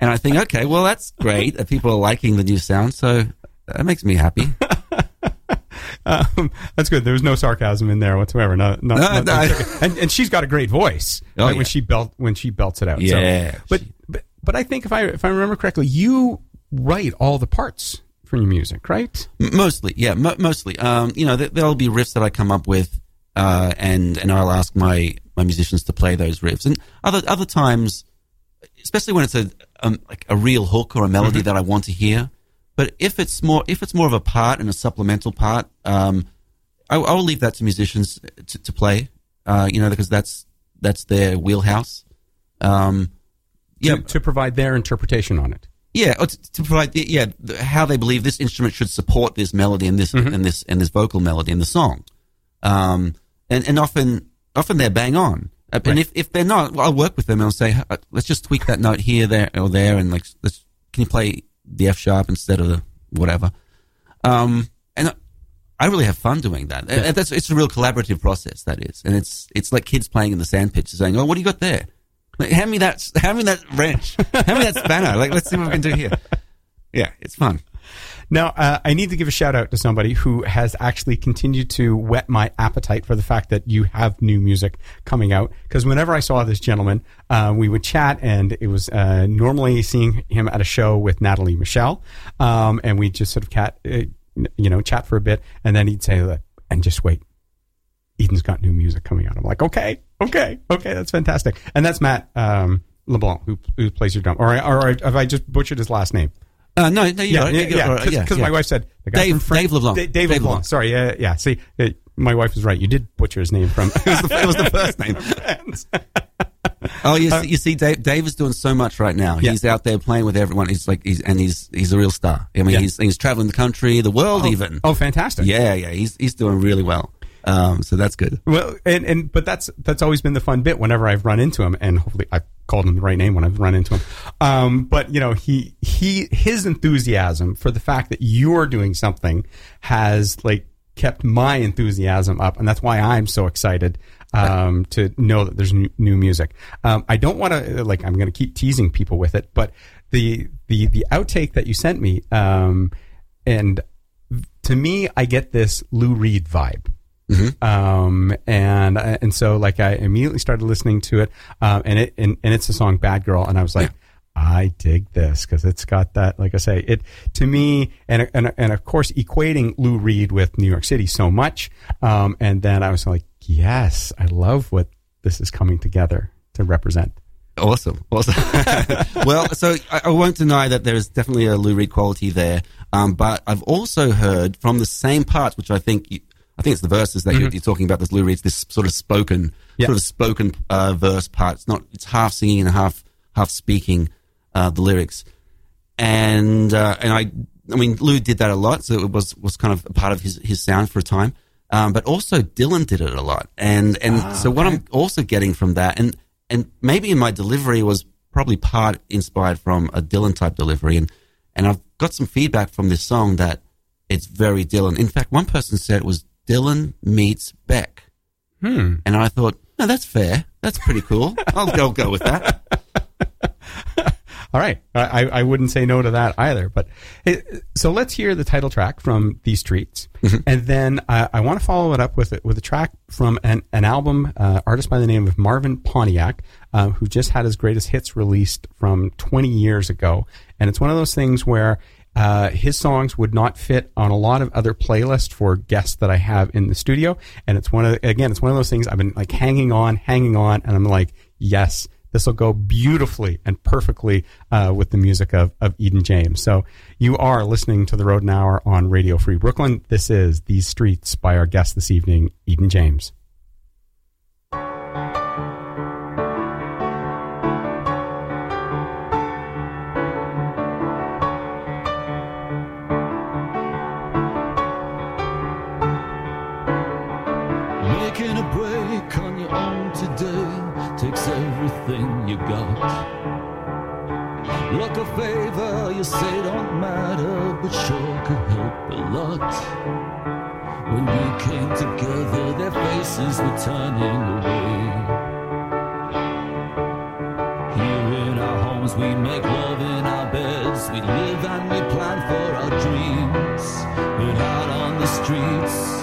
and 0.00 0.10
I 0.10 0.16
think, 0.16 0.36
okay, 0.36 0.64
well 0.64 0.84
that's 0.84 1.10
great 1.20 1.56
that 1.56 1.68
people 1.68 1.90
are 1.90 1.98
liking 1.98 2.36
the 2.36 2.44
new 2.44 2.58
sound. 2.58 2.94
So 2.94 3.24
that 3.66 3.84
makes 3.84 4.04
me 4.04 4.14
happy. 4.14 4.44
um, 6.06 6.50
that's 6.76 6.88
good. 6.88 7.04
There 7.04 7.12
was 7.14 7.22
no 7.22 7.34
sarcasm 7.34 7.90
in 7.90 7.98
there 7.98 8.16
whatsoever. 8.16 8.56
No, 8.56 8.76
no, 8.82 8.94
No, 8.96 9.20
no- 9.20 9.22
no. 9.22 9.58
and 9.80 9.98
and 9.98 10.10
she's 10.12 10.28
got 10.30 10.44
a 10.44 10.46
great 10.46 10.70
voice 10.70 11.20
Oh, 11.38 11.44
like, 11.44 11.52
yeah. 11.54 11.56
when 11.56 11.66
she 11.66 11.80
belt 11.80 12.12
when 12.16 12.34
she 12.34 12.50
belts 12.50 12.82
it 12.82 12.88
out. 12.88 12.98
So- 12.98 13.04
Yeah, 13.04 13.58
but, 13.68 13.80
she- 13.80 13.92
but 14.08 14.22
but 14.42 14.54
I 14.56 14.62
think 14.62 14.84
if 14.84 14.92
I 14.92 15.06
if 15.06 15.24
I 15.24 15.28
remember 15.28 15.56
correctly, 15.56 15.86
you 15.86 16.40
write 16.70 17.12
all 17.20 17.38
the 17.38 17.46
parts 17.46 18.00
your 18.42 18.48
music, 18.48 18.88
right? 18.88 19.28
Mostly, 19.38 19.94
yeah, 19.96 20.14
mo- 20.14 20.36
mostly. 20.38 20.78
Um, 20.78 21.12
you 21.14 21.26
know, 21.26 21.36
th- 21.36 21.52
there'll 21.52 21.74
be 21.74 21.88
riffs 21.88 22.14
that 22.14 22.22
I 22.22 22.30
come 22.30 22.50
up 22.52 22.66
with, 22.66 23.00
uh, 23.36 23.72
and 23.76 24.16
and 24.18 24.30
I'll 24.32 24.50
ask 24.50 24.74
my 24.76 25.16
my 25.36 25.44
musicians 25.44 25.84
to 25.84 25.92
play 25.92 26.16
those 26.16 26.40
riffs. 26.40 26.66
And 26.66 26.78
other 27.02 27.22
other 27.26 27.44
times, 27.44 28.04
especially 28.82 29.14
when 29.14 29.24
it's 29.24 29.34
a 29.34 29.50
um, 29.82 29.98
like 30.08 30.24
a 30.28 30.36
real 30.36 30.66
hook 30.66 30.96
or 30.96 31.04
a 31.04 31.08
melody 31.08 31.40
that 31.42 31.56
I 31.56 31.60
want 31.60 31.84
to 31.84 31.92
hear. 31.92 32.30
But 32.76 32.94
if 32.98 33.18
it's 33.18 33.42
more 33.42 33.62
if 33.68 33.82
it's 33.82 33.94
more 33.94 34.06
of 34.06 34.12
a 34.12 34.20
part 34.20 34.60
and 34.60 34.68
a 34.68 34.72
supplemental 34.72 35.32
part, 35.32 35.66
um, 35.84 36.26
I, 36.90 36.96
I 36.96 37.12
will 37.12 37.24
leave 37.24 37.40
that 37.40 37.54
to 37.54 37.64
musicians 37.64 38.20
to, 38.46 38.58
to 38.58 38.72
play. 38.72 39.08
Uh, 39.46 39.68
you 39.70 39.80
know, 39.80 39.90
because 39.90 40.08
that's 40.08 40.46
that's 40.80 41.04
their 41.04 41.38
wheelhouse. 41.38 42.04
Um, 42.60 43.12
yeah, 43.80 43.96
To, 43.96 44.02
to 44.02 44.20
provide 44.20 44.56
their 44.56 44.74
interpretation 44.74 45.38
on 45.38 45.52
it. 45.52 45.68
Yeah, 45.94 46.14
or 46.18 46.26
to, 46.26 46.36
to 46.52 46.62
provide 46.62 46.92
the, 46.92 47.06
yeah 47.08 47.26
the, 47.40 47.62
how 47.62 47.86
they 47.86 47.96
believe 47.96 48.22
this 48.24 48.40
instrument 48.40 48.74
should 48.74 48.90
support 48.90 49.34
this 49.36 49.54
melody 49.54 49.86
and 49.86 49.98
this 49.98 50.12
and 50.34 50.44
this 50.44 50.62
and 50.68 50.80
this 50.80 50.90
vocal 50.90 51.20
melody 51.20 51.52
in 51.52 51.60
the 51.60 51.64
song, 51.64 52.04
um, 52.62 53.14
and 53.48 53.66
and 53.68 53.78
often 53.78 54.28
often 54.54 54.76
they're 54.76 54.90
bang 54.90 55.16
on. 55.16 55.50
Uh, 55.72 55.80
And 55.90 55.98
if, 55.98 56.12
if 56.14 56.30
they're 56.30 56.44
not, 56.44 56.72
well, 56.72 56.86
I'll 56.86 56.94
work 56.94 57.16
with 57.16 57.26
them 57.26 57.40
and 57.40 57.46
I'll 57.46 57.50
say, 57.50 57.74
"Uh, 57.90 57.96
let's 58.12 58.26
just 58.26 58.44
tweak 58.44 58.66
that 58.66 58.78
note 58.80 59.00
here, 59.00 59.26
there, 59.26 59.50
or 59.56 59.68
there, 59.68 59.96
and 59.96 60.10
like, 60.12 60.24
let's 60.42 60.64
can 60.92 61.02
you 61.02 61.08
play 61.08 61.42
the 61.64 61.88
F 61.88 61.96
sharp 61.98 62.28
instead 62.28 62.60
of 62.60 62.68
the 62.68 62.82
whatever? 63.10 63.50
Um, 64.22 64.68
and 64.96 65.08
I- 65.08 65.86
really 65.86 66.04
have 66.06 66.16
fun 66.16 66.40
doing 66.40 66.68
that. 66.68 66.88
And 66.88 67.14
That's 67.14 67.30
it's 67.32 67.50
a 67.50 67.54
real 67.54 67.68
collaborative 67.68 68.20
process. 68.20 68.62
That 68.62 68.82
is, 68.88 69.02
and 69.04 69.14
it's 69.14 69.48
it's 69.54 69.70
like 69.72 69.84
kids 69.84 70.08
playing 70.08 70.32
in 70.32 70.38
the 70.38 70.44
sandpit, 70.46 70.88
saying, 70.88 71.16
"Oh, 71.16 71.24
what 71.26 71.34
do 71.34 71.40
you 71.40 71.44
got 71.44 71.60
there? 71.60 71.86
Like, 72.38 72.50
hand 72.50 72.70
me 72.70 72.78
that, 72.78 73.10
hand 73.16 73.38
me 73.38 73.44
that 73.44 73.64
wrench, 73.74 74.16
hand 74.32 74.58
me 74.58 74.64
that 74.64 74.76
spanner. 74.76 75.16
Like, 75.16 75.32
let's 75.32 75.48
see 75.48 75.56
what 75.56 75.66
we 75.66 75.72
can 75.72 75.80
do 75.80 75.94
here." 75.94 76.10
Yeah, 76.92 77.10
it's 77.20 77.34
fun. 77.34 77.60
Now, 78.30 78.48
uh, 78.56 78.78
I 78.84 78.94
need 78.94 79.10
to 79.10 79.16
give 79.16 79.28
a 79.28 79.32
shout 79.32 79.54
out 79.54 79.70
to 79.70 79.76
somebody 79.76 80.12
who 80.12 80.42
has 80.42 80.74
actually 80.80 81.16
continued 81.16 81.70
to 81.70 81.96
whet 81.96 82.28
my 82.28 82.50
appetite 82.58 83.04
for 83.04 83.14
the 83.14 83.22
fact 83.22 83.50
that 83.50 83.68
you 83.68 83.84
have 83.84 84.20
new 84.22 84.40
music 84.40 84.78
coming 85.04 85.32
out. 85.32 85.52
Because 85.64 85.84
whenever 85.84 86.14
I 86.14 86.20
saw 86.20 86.42
this 86.44 86.60
gentleman, 86.60 87.04
uh, 87.30 87.52
we 87.54 87.68
would 87.68 87.82
chat, 87.82 88.18
and 88.22 88.56
it 88.60 88.68
was 88.68 88.88
uh, 88.88 89.26
normally 89.26 89.82
seeing 89.82 90.24
him 90.28 90.48
at 90.48 90.60
a 90.60 90.64
show 90.64 90.96
with 90.96 91.20
Natalie 91.20 91.56
Michelle, 91.56 92.02
um, 92.40 92.80
and 92.82 92.98
we 92.98 93.10
just 93.10 93.32
sort 93.32 93.44
of 93.44 93.50
cat, 93.50 93.78
uh, 93.84 94.02
you 94.56 94.70
know, 94.70 94.80
chat 94.80 95.06
for 95.06 95.16
a 95.16 95.20
bit, 95.20 95.42
and 95.62 95.76
then 95.76 95.86
he'd 95.86 96.02
say, 96.02 96.38
"And 96.70 96.82
just 96.82 97.04
wait, 97.04 97.22
Eden's 98.18 98.42
got 98.42 98.62
new 98.62 98.72
music 98.72 99.04
coming 99.04 99.26
out." 99.26 99.36
I'm 99.36 99.44
like, 99.44 99.62
"Okay, 99.62 100.00
okay, 100.20 100.58
okay, 100.70 100.94
that's 100.94 101.10
fantastic." 101.10 101.60
And 101.74 101.84
that's 101.84 102.00
Matt 102.00 102.28
um, 102.36 102.82
LeBlanc 103.06 103.42
who, 103.46 103.58
who 103.76 103.90
plays 103.90 104.14
your 104.14 104.22
drum, 104.22 104.36
or, 104.38 104.54
or 104.54 104.96
have 105.02 105.16
I 105.16 105.26
just 105.26 105.50
butchered 105.50 105.78
his 105.78 105.90
last 105.90 106.14
name? 106.14 106.30
Uh, 106.76 106.90
no, 106.90 107.08
no, 107.10 107.22
you 107.22 107.34
Yeah, 107.34 107.46
it. 107.48 107.70
yeah, 107.70 108.04
yeah. 108.10 108.22
Because 108.22 108.38
yeah, 108.38 108.44
my 108.44 108.50
wife 108.50 108.66
said 108.66 108.86
the 109.04 109.10
guy 109.12 109.24
Dave- 109.26 109.30
from 109.34 109.40
Fran- 109.40 109.62
Dave 109.62 109.72
LeBlanc. 109.72 109.96
Da- 109.96 110.06
Dave, 110.06 110.28
Dave 110.30 110.42
LeBlanc. 110.42 110.64
Sorry, 110.64 110.90
yeah, 110.90 111.14
yeah. 111.18 111.36
See, 111.36 111.58
uh, 111.78 111.90
my 112.16 112.34
wife 112.34 112.54
was 112.54 112.64
right. 112.64 112.78
You 112.80 112.88
did 112.88 113.06
butcher 113.16 113.40
his 113.40 113.52
name 113.52 113.68
from. 113.68 113.88
it, 113.94 114.06
was 114.06 114.22
the, 114.22 114.40
it 114.40 114.46
was 114.46 114.56
the 114.56 114.70
first 114.70 114.98
name. 114.98 115.16
Oh, 117.02 117.14
you 117.16 117.30
see, 117.30 117.46
you 117.48 117.56
see 117.56 117.74
Dave, 117.74 118.02
Dave 118.02 118.26
is 118.26 118.34
doing 118.34 118.52
so 118.52 118.74
much 118.74 119.00
right 119.00 119.16
now. 119.16 119.36
Uh, 119.36 119.40
Yeah. 119.40 119.50
He's 119.52 119.64
out 119.64 119.84
there 119.84 119.98
playing 119.98 120.24
with 120.26 120.36
everyone. 120.36 120.68
He's 120.68 120.86
like, 120.86 121.02
he's 121.02 121.20
and 121.20 121.40
he's 121.40 121.70
he's 121.72 121.92
a 121.92 121.98
real 121.98 122.10
star. 122.10 122.48
I 122.54 122.62
mean, 122.62 122.74
Yeah. 122.74 122.80
he's 122.80 122.96
he's 122.98 123.16
traveling 123.16 123.46
the 123.46 123.52
country, 123.54 124.00
the 124.02 124.10
world, 124.10 124.44
even. 124.46 124.80
oh, 124.84 124.92
fantastic. 124.94 125.46
Yeah, 125.46 125.72
yeah. 125.74 125.90
He's 125.90 126.16
he's 126.18 126.34
doing 126.34 126.60
really 126.60 126.82
well. 126.82 127.12
Um, 127.46 127.82
so 127.82 127.96
that's 127.96 128.16
good. 128.16 128.40
Well, 128.46 128.76
and, 128.84 129.04
and 129.04 129.30
but 129.30 129.44
that's 129.44 129.70
that's 129.78 130.02
always 130.02 130.22
been 130.22 130.32
the 130.32 130.40
fun 130.40 130.62
bit 130.62 130.78
whenever 130.78 131.06
I've 131.06 131.24
run 131.24 131.40
into 131.40 131.62
him, 131.62 131.76
and 131.80 131.98
hopefully 131.98 132.26
I've 132.32 132.44
called 132.66 132.86
him 132.86 132.96
the 132.96 133.02
right 133.02 133.18
name 133.18 133.34
when 133.34 133.44
I've 133.44 133.58
run 133.58 133.74
into 133.74 133.94
him. 133.94 134.06
Um, 134.40 134.84
but 134.84 135.12
you 135.12 135.20
know, 135.20 135.32
he 135.32 135.76
he 135.80 136.28
his 136.30 136.66
enthusiasm 136.66 137.54
for 137.54 137.70
the 137.70 137.80
fact 137.80 138.10
that 138.10 138.18
you're 138.20 138.66
doing 138.66 138.94
something 138.94 139.46
has 139.80 140.42
like 140.44 140.66
kept 140.94 141.24
my 141.24 141.56
enthusiasm 141.56 142.40
up, 142.40 142.58
and 142.58 142.66
that's 142.66 142.82
why 142.82 142.98
I'm 142.98 143.26
so 143.26 143.46
excited 143.46 143.98
um, 144.32 144.84
to 144.86 145.12
know 145.16 145.44
that 145.44 145.56
there's 145.56 145.72
new, 145.72 145.90
new 145.98 146.16
music. 146.16 146.54
Um, 146.82 147.04
I 147.08 147.16
don't 147.16 147.38
want 147.38 147.52
to 147.52 147.84
like 147.84 148.04
I'm 148.04 148.14
going 148.14 148.26
to 148.26 148.32
keep 148.32 148.54
teasing 148.54 148.90
people 148.90 149.18
with 149.18 149.34
it, 149.34 149.50
but 149.54 149.72
the 150.10 150.48
the 150.68 150.86
the 150.86 151.06
outtake 151.12 151.52
that 151.52 151.66
you 151.66 151.74
sent 151.74 152.00
me, 152.00 152.22
um, 152.32 152.90
and 153.46 153.80
to 154.62 154.76
me, 154.76 155.08
I 155.16 155.24
get 155.24 155.52
this 155.52 155.84
Lou 155.90 156.14
Reed 156.14 156.46
vibe. 156.46 156.86
Um, 157.62 158.34
and, 158.46 158.98
and 158.98 159.34
so 159.34 159.56
like 159.56 159.80
I 159.80 159.94
immediately 159.94 160.38
started 160.38 160.64
listening 160.64 161.00
to 161.02 161.20
it. 161.20 161.30
Um, 161.60 161.82
and 161.84 161.98
it, 161.98 162.14
and, 162.18 162.36
and 162.42 162.54
it's 162.54 162.66
the 162.66 162.72
song 162.72 162.96
Bad 162.96 163.24
Girl. 163.24 163.44
And 163.44 163.58
I 163.58 163.62
was 163.62 163.74
like, 163.74 163.90
I 164.36 164.72
dig 164.78 165.12
this 165.12 165.46
because 165.46 165.64
it's 165.64 165.84
got 165.84 166.14
that, 166.14 166.38
like 166.38 166.54
I 166.54 166.58
say, 166.58 166.80
it 166.80 167.02
to 167.34 167.46
me, 167.46 167.92
and, 168.08 168.28
and, 168.34 168.52
and 168.56 168.72
of 168.72 168.84
course, 168.84 169.12
equating 169.12 169.74
Lou 169.78 169.98
Reed 169.98 170.32
with 170.32 170.58
New 170.58 170.68
York 170.68 170.84
City 170.84 171.06
so 171.06 171.30
much. 171.30 171.70
Um, 172.02 172.36
and 172.40 172.62
then 172.62 172.82
I 172.82 172.90
was 172.90 173.06
like, 173.06 173.24
yes, 173.42 174.12
I 174.18 174.26
love 174.26 174.72
what 174.72 174.88
this 175.22 175.40
is 175.40 175.50
coming 175.50 175.78
together 175.78 176.30
to 176.54 176.64
represent. 176.64 177.12
Awesome, 177.56 178.04
awesome. 178.10 178.34
well, 179.24 179.48
so 179.50 179.76
I, 179.90 180.02
I 180.06 180.10
won't 180.10 180.36
deny 180.36 180.66
that 180.68 180.82
there 180.82 180.96
is 180.96 181.08
definitely 181.08 181.46
a 181.46 181.56
Lou 181.56 181.76
Reed 181.76 181.90
quality 181.90 182.30
there, 182.30 182.62
um, 182.92 183.14
but 183.14 183.42
I've 183.46 183.62
also 183.62 184.10
heard 184.10 184.56
from 184.56 184.80
the 184.80 184.86
same 184.86 185.22
parts, 185.22 185.56
which 185.56 185.70
I 185.70 185.78
think 185.78 186.08
I 186.56 186.62
think 186.62 186.72
it's 186.74 186.82
the 186.82 186.88
verses 186.88 187.24
that 187.24 187.34
you're, 187.34 187.48
you're 187.50 187.60
talking 187.60 187.84
about. 187.84 187.98
This 187.98 188.12
Lou 188.12 188.22
Reed's 188.24 188.42
this 188.42 188.64
sort 188.68 188.86
of 188.86 188.92
spoken, 188.92 189.46
Mm-hmm. 189.46 189.50
Yeah. 189.82 189.86
sort 189.86 189.96
of 189.98 190.02
spoken 190.04 190.54
uh, 190.70 190.94
verse 190.96 191.26
part. 191.28 191.54
It's 191.56 191.66
not. 191.68 191.82
It's 191.92 192.04
half 192.04 192.32
singing 192.32 192.60
and 192.60 192.68
half 192.70 193.02
half 193.34 193.50
speaking 193.50 194.08
uh, 194.54 194.70
the 194.70 194.82
lyrics, 194.82 195.24
and 195.98 196.72
uh, 196.72 196.96
and 197.00 197.12
I 197.12 197.30
I 197.72 197.76
mean 197.76 197.96
Lou 197.96 198.20
did 198.20 198.38
that 198.38 198.50
a 198.50 198.54
lot, 198.54 198.84
so 198.84 198.94
it 199.00 199.10
was 199.10 199.36
was 199.36 199.56
kind 199.56 199.72
of 199.72 199.84
a 199.86 199.92
part 199.92 200.12
of 200.12 200.20
his 200.20 200.36
his 200.42 200.62
sound 200.62 200.90
for 200.90 200.98
a 201.00 201.02
time. 201.02 201.34
Um, 201.70 201.92
but 201.92 202.04
also 202.04 202.40
Dylan 202.40 202.86
did 202.86 203.00
it 203.00 203.12
a 203.14 203.22
lot, 203.22 203.48
and 203.58 203.98
and 204.02 204.16
Ah, 204.16 204.32
so 204.34 204.50
what 204.50 204.66
I'm 204.66 204.84
also 204.90 205.22
getting 205.22 205.54
from 205.54 205.74
that, 205.74 205.98
and 205.98 206.16
and 206.48 206.70
maybe 206.82 207.10
in 207.10 207.18
my 207.18 207.30
delivery 207.30 207.82
was 207.82 208.04
probably 208.30 208.56
part 208.56 208.98
inspired 209.08 209.58
from 209.58 209.90
a 209.92 210.00
Dylan 210.02 210.34
type 210.36 210.54
delivery, 210.56 210.96
and 210.96 211.10
and 211.56 211.66
I've 211.66 211.80
got 211.98 212.12
some 212.12 212.26
feedback 212.26 212.70
from 212.70 212.90
this 212.90 213.02
song 213.02 213.36
that 213.36 213.62
it's 214.08 214.26
very 214.26 214.64
Dylan. 214.64 214.98
In 214.98 215.08
fact, 215.08 215.32
one 215.32 215.46
person 215.46 215.78
said 215.78 215.96
it 215.98 216.04
was 216.04 216.24
Dylan 216.48 216.94
meets 217.02 217.52
Beck, 217.66 218.04
Hmm. 218.60 218.96
and 219.04 219.16
I 219.16 219.28
thought, 219.28 219.58
no, 219.78 219.86
that's 219.86 220.04
fair, 220.04 220.44
that's 220.60 220.78
pretty 220.78 221.00
cool. 221.02 221.34
I'll 221.48 221.74
go 221.74 221.90
go 221.90 222.10
with 222.10 222.22
that. 222.22 222.62
All 224.52 224.60
right. 224.60 224.80
I, 224.94 225.24
I 225.26 225.42
wouldn't 225.42 225.72
say 225.72 225.84
no 225.84 226.00
to 226.00 226.12
that 226.12 226.36
either. 226.38 226.68
But 226.68 226.86
it, 227.26 227.64
so 227.76 227.90
let's 227.90 228.12
hear 228.12 228.36
the 228.36 228.44
title 228.44 228.70
track 228.70 229.00
from 229.00 229.40
These 229.42 229.58
Streets. 229.58 230.08
And 230.46 230.62
then 230.62 231.00
uh, 231.08 231.26
I 231.32 231.40
want 231.40 231.58
to 231.58 231.64
follow 231.66 231.92
it 231.92 231.98
up 231.98 232.16
with 232.16 232.32
it 232.32 232.44
with 232.44 232.56
a 232.56 232.60
track 232.60 232.92
from 233.10 233.40
an, 233.42 233.62
an 233.72 233.84
album 233.84 234.32
uh, 234.36 234.60
artist 234.64 234.88
by 234.88 235.00
the 235.00 235.08
name 235.08 235.26
of 235.26 235.36
Marvin 235.38 235.76
Pontiac, 235.78 236.44
uh, 236.72 236.90
who 236.90 237.08
just 237.08 237.30
had 237.30 237.44
his 237.46 237.56
greatest 237.56 237.88
hits 237.88 238.14
released 238.14 238.68
from 238.76 239.10
20 239.18 239.48
years 239.48 239.90
ago. 239.90 240.24
And 240.60 240.70
it's 240.70 240.80
one 240.80 240.88
of 240.88 240.96
those 240.96 241.16
things 241.16 241.44
where 241.44 241.78
uh, 242.16 242.50
his 242.50 242.76
songs 242.76 243.18
would 243.18 243.34
not 243.34 243.58
fit 243.58 243.90
on 243.96 244.10
a 244.10 244.16
lot 244.16 244.42
of 244.42 244.52
other 244.52 244.74
playlists 244.74 245.32
for 245.32 245.56
guests 245.56 245.96
that 245.96 246.10
I 246.10 246.16
have 246.16 246.50
in 246.54 246.68
the 246.68 246.74
studio. 246.74 247.16
And 247.46 247.58
it's 247.58 247.72
one 247.72 247.84
of, 247.84 247.98
again, 248.02 248.30
it's 248.30 248.42
one 248.42 248.50
of 248.50 248.56
those 248.56 248.70
things 248.70 248.86
I've 248.86 248.98
been 248.98 249.12
like 249.16 249.32
hanging 249.32 249.72
on, 249.72 249.96
hanging 249.96 250.36
on, 250.36 250.62
and 250.64 250.76
I'm 250.76 250.84
like, 250.84 251.12
yes, 251.38 251.88
this 252.12 252.26
will 252.26 252.32
go 252.32 252.52
beautifully 252.52 253.40
and 253.44 253.60
perfectly 253.64 254.24
uh, 254.52 254.72
with 254.74 254.90
the 254.90 254.96
music 254.96 255.34
of, 255.34 255.50
of 255.60 255.74
Eden 255.78 256.04
James. 256.04 256.40
So 256.40 256.64
you 256.98 257.16
are 257.16 257.44
listening 257.44 257.86
to 257.86 257.96
the 257.96 258.04
Rodent 258.04 258.30
Hour 258.30 258.62
on 258.64 258.88
Radio 258.88 259.18
Free 259.18 259.36
Brooklyn. 259.36 259.84
This 259.88 260.10
is 260.10 260.42
These 260.42 260.68
Streets 260.68 261.16
by 261.16 261.36
our 261.36 261.46
guest 261.46 261.74
this 261.74 261.90
evening, 261.90 262.32
Eden 262.46 262.68
James. 262.68 263.12
Look 284.78 284.96
a 284.96 285.04
favor, 285.16 285.92
you 285.96 286.04
say 286.04 286.42
don't 286.42 286.80
matter, 286.80 287.58
but 287.62 287.70
sure 287.70 288.22
could 288.26 288.44
help 288.54 288.90
a 288.90 289.00
lot. 289.16 289.54
When 290.92 291.06
we 291.06 291.24
came 291.44 291.70
together, 291.74 292.52
their 292.58 292.70
faces 292.70 293.38
were 293.38 293.58
turning 293.58 294.20
away. 294.36 294.74
Here 297.76 298.08
in 298.26 298.38
our 298.38 298.58
homes, 298.64 298.94
we 298.96 299.14
make 299.14 299.44
love 299.44 299.80
in 299.80 300.04
our 300.04 300.30
beds. 300.32 300.90
We 300.90 301.00
live 301.00 301.44
and 301.44 301.70
we 301.70 301.80
plan 301.94 302.18
for 302.28 302.46
our 302.60 302.70
dreams. 302.84 303.64
But 304.18 304.36
out 304.52 304.68
on 304.68 304.98
the 304.98 305.06
streets, 305.06 305.93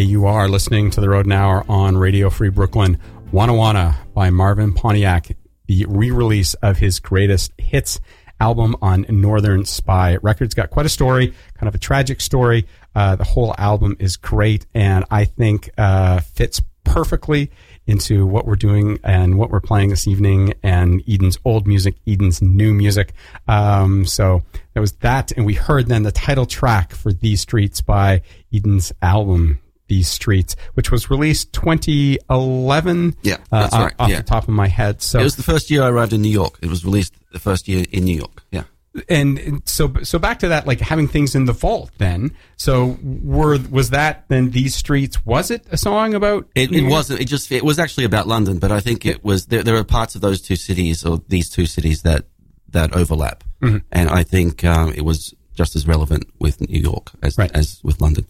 You 0.00 0.26
are 0.26 0.48
listening 0.48 0.90
to 0.90 1.00
the 1.00 1.08
Rodent 1.08 1.32
Hour 1.32 1.64
on 1.68 1.96
Radio 1.96 2.30
Free 2.30 2.50
Brooklyn. 2.50 3.00
Wanna 3.32 3.54
Wanna 3.54 3.96
by 4.14 4.30
Marvin 4.30 4.72
Pontiac, 4.72 5.36
the 5.66 5.86
re-release 5.88 6.54
of 6.54 6.78
his 6.78 7.00
greatest 7.00 7.52
hits 7.58 8.00
album 8.40 8.76
on 8.80 9.06
Northern 9.08 9.64
Spy 9.64 10.16
Records. 10.22 10.54
Got 10.54 10.70
quite 10.70 10.86
a 10.86 10.88
story, 10.88 11.34
kind 11.54 11.68
of 11.68 11.74
a 11.74 11.78
tragic 11.78 12.20
story. 12.20 12.66
Uh, 12.94 13.16
the 13.16 13.24
whole 13.24 13.54
album 13.58 13.96
is 13.98 14.16
great, 14.16 14.66
and 14.72 15.04
I 15.10 15.24
think 15.24 15.70
uh, 15.76 16.20
fits 16.20 16.62
perfectly 16.84 17.50
into 17.86 18.24
what 18.24 18.46
we're 18.46 18.56
doing 18.56 19.00
and 19.02 19.36
what 19.36 19.50
we're 19.50 19.60
playing 19.60 19.90
this 19.90 20.06
evening, 20.06 20.54
and 20.62 21.02
Eden's 21.08 21.38
old 21.44 21.66
music, 21.66 21.96
Eden's 22.06 22.40
new 22.40 22.72
music. 22.72 23.14
Um, 23.48 24.06
so 24.06 24.42
that 24.74 24.80
was 24.80 24.92
that, 24.92 25.32
and 25.32 25.44
we 25.44 25.54
heard 25.54 25.88
then 25.88 26.04
the 26.04 26.12
title 26.12 26.46
track 26.46 26.92
for 26.92 27.12
These 27.12 27.40
Streets 27.40 27.80
by 27.80 28.22
Eden's 28.54 28.92
album. 29.02 29.58
These 29.88 30.08
Streets, 30.08 30.54
which 30.74 30.90
was 30.90 31.10
released 31.10 31.52
2011. 31.52 33.16
Yeah, 33.22 33.34
uh, 33.50 33.60
that's 33.62 33.74
right, 33.74 33.94
Off 33.98 34.10
yeah. 34.10 34.16
the 34.18 34.22
top 34.22 34.44
of 34.44 34.50
my 34.50 34.68
head. 34.68 35.02
So 35.02 35.18
It 35.20 35.24
was 35.24 35.36
the 35.36 35.42
first 35.42 35.70
year 35.70 35.82
I 35.82 35.88
arrived 35.88 36.12
in 36.12 36.22
New 36.22 36.30
York. 36.30 36.58
It 36.62 36.68
was 36.68 36.84
released 36.84 37.14
the 37.32 37.38
first 37.38 37.68
year 37.68 37.84
in 37.90 38.04
New 38.04 38.16
York. 38.16 38.42
Yeah. 38.50 38.64
and 39.08 39.38
and 39.38 39.62
so 39.68 39.92
so 40.02 40.18
back 40.18 40.38
to 40.40 40.48
that 40.48 40.66
like 40.66 40.80
having 40.80 41.06
things 41.06 41.34
in 41.36 41.44
the 41.44 41.52
vault 41.52 41.90
then 41.98 42.32
so 42.56 42.96
were 43.02 43.58
was 43.70 43.90
that 43.90 44.24
then 44.28 44.50
these 44.50 44.74
streets 44.74 45.24
was 45.26 45.50
it 45.52 45.64
a 45.70 45.76
song 45.76 46.14
about 46.14 46.48
It, 46.54 46.72
it 46.72 46.84
wasn't. 46.88 47.20
It 47.20 47.26
just. 47.26 47.52
It 47.52 47.62
was 47.64 47.78
actually 47.78 48.04
about 48.04 48.26
London, 48.26 48.58
but 48.58 48.72
I 48.72 48.80
think 48.80 49.04
it 49.06 49.22
was. 49.22 49.46
There, 49.46 49.62
there 49.62 49.76
are 49.76 49.84
parts 49.84 50.14
of 50.14 50.20
those 50.20 50.40
two 50.40 50.56
cities, 50.56 51.04
or 51.04 51.20
these 51.28 51.48
two 51.50 51.66
cities, 51.66 52.02
that 52.02 52.24
that 52.70 52.94
overlap, 52.94 53.44
Mm-hmm. 53.62 53.78
and 53.92 54.08
I 54.08 54.22
think 54.22 54.64
um, 54.64 54.92
it 54.92 55.04
was 55.04 55.34
just 55.54 55.74
as 55.76 55.86
relevant 55.86 56.24
with 56.38 56.60
New 56.60 56.80
York 56.80 57.10
as 57.22 57.36
Right. 57.38 57.50
as 57.54 57.80
with 57.84 58.00
London. 58.00 58.26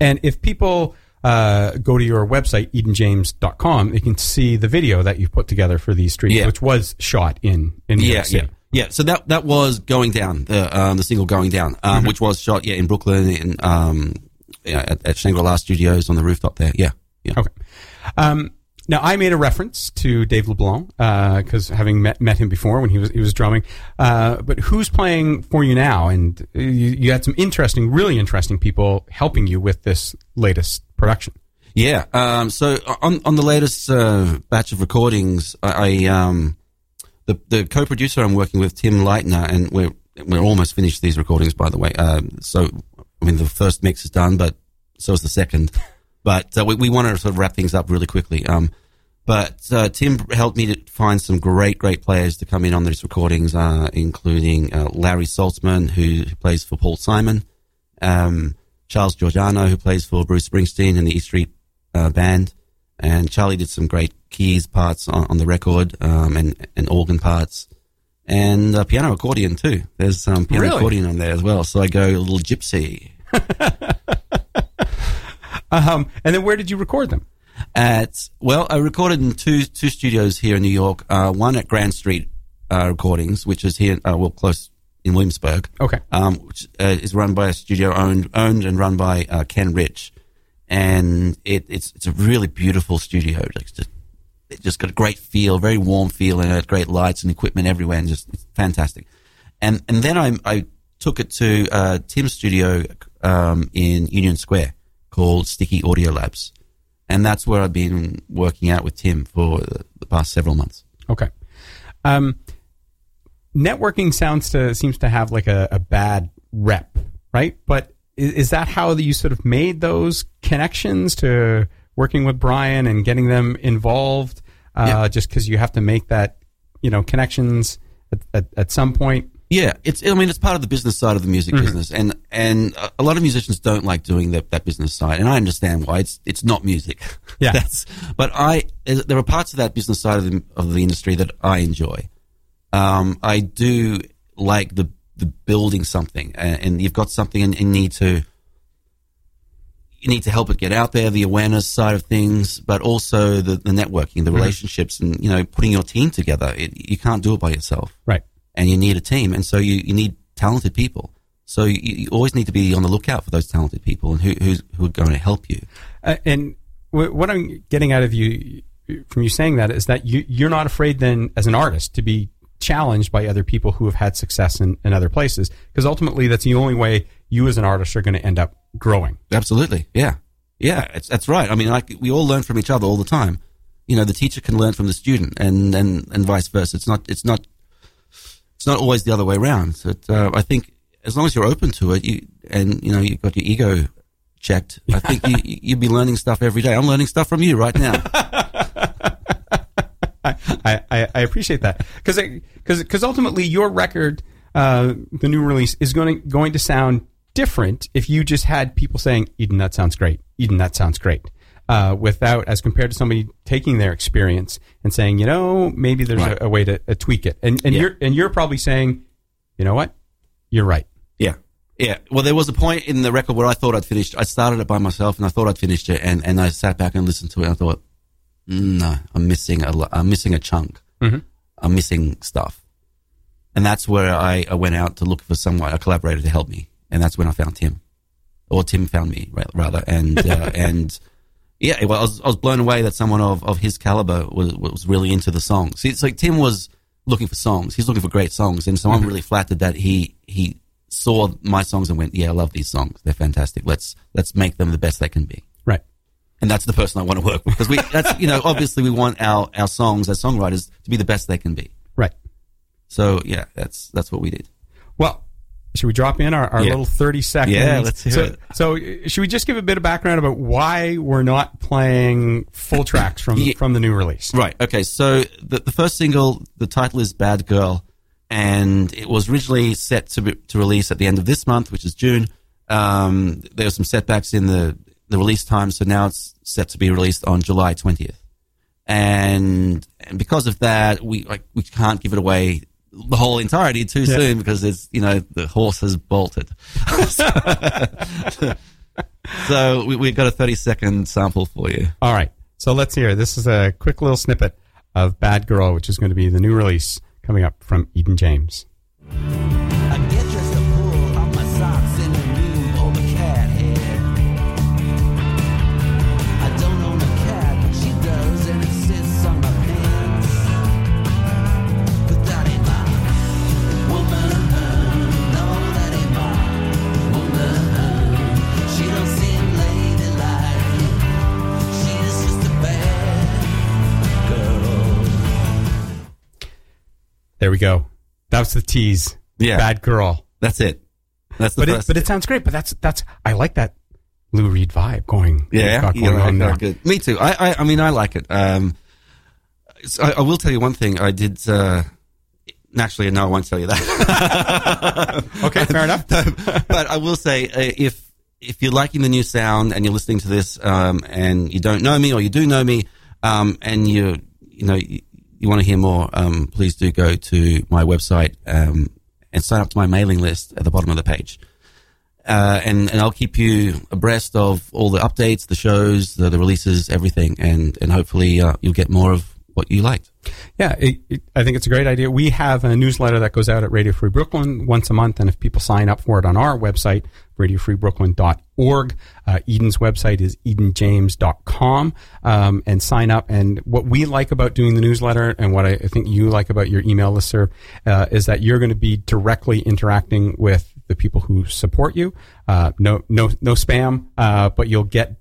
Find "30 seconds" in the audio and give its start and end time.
266.84-267.56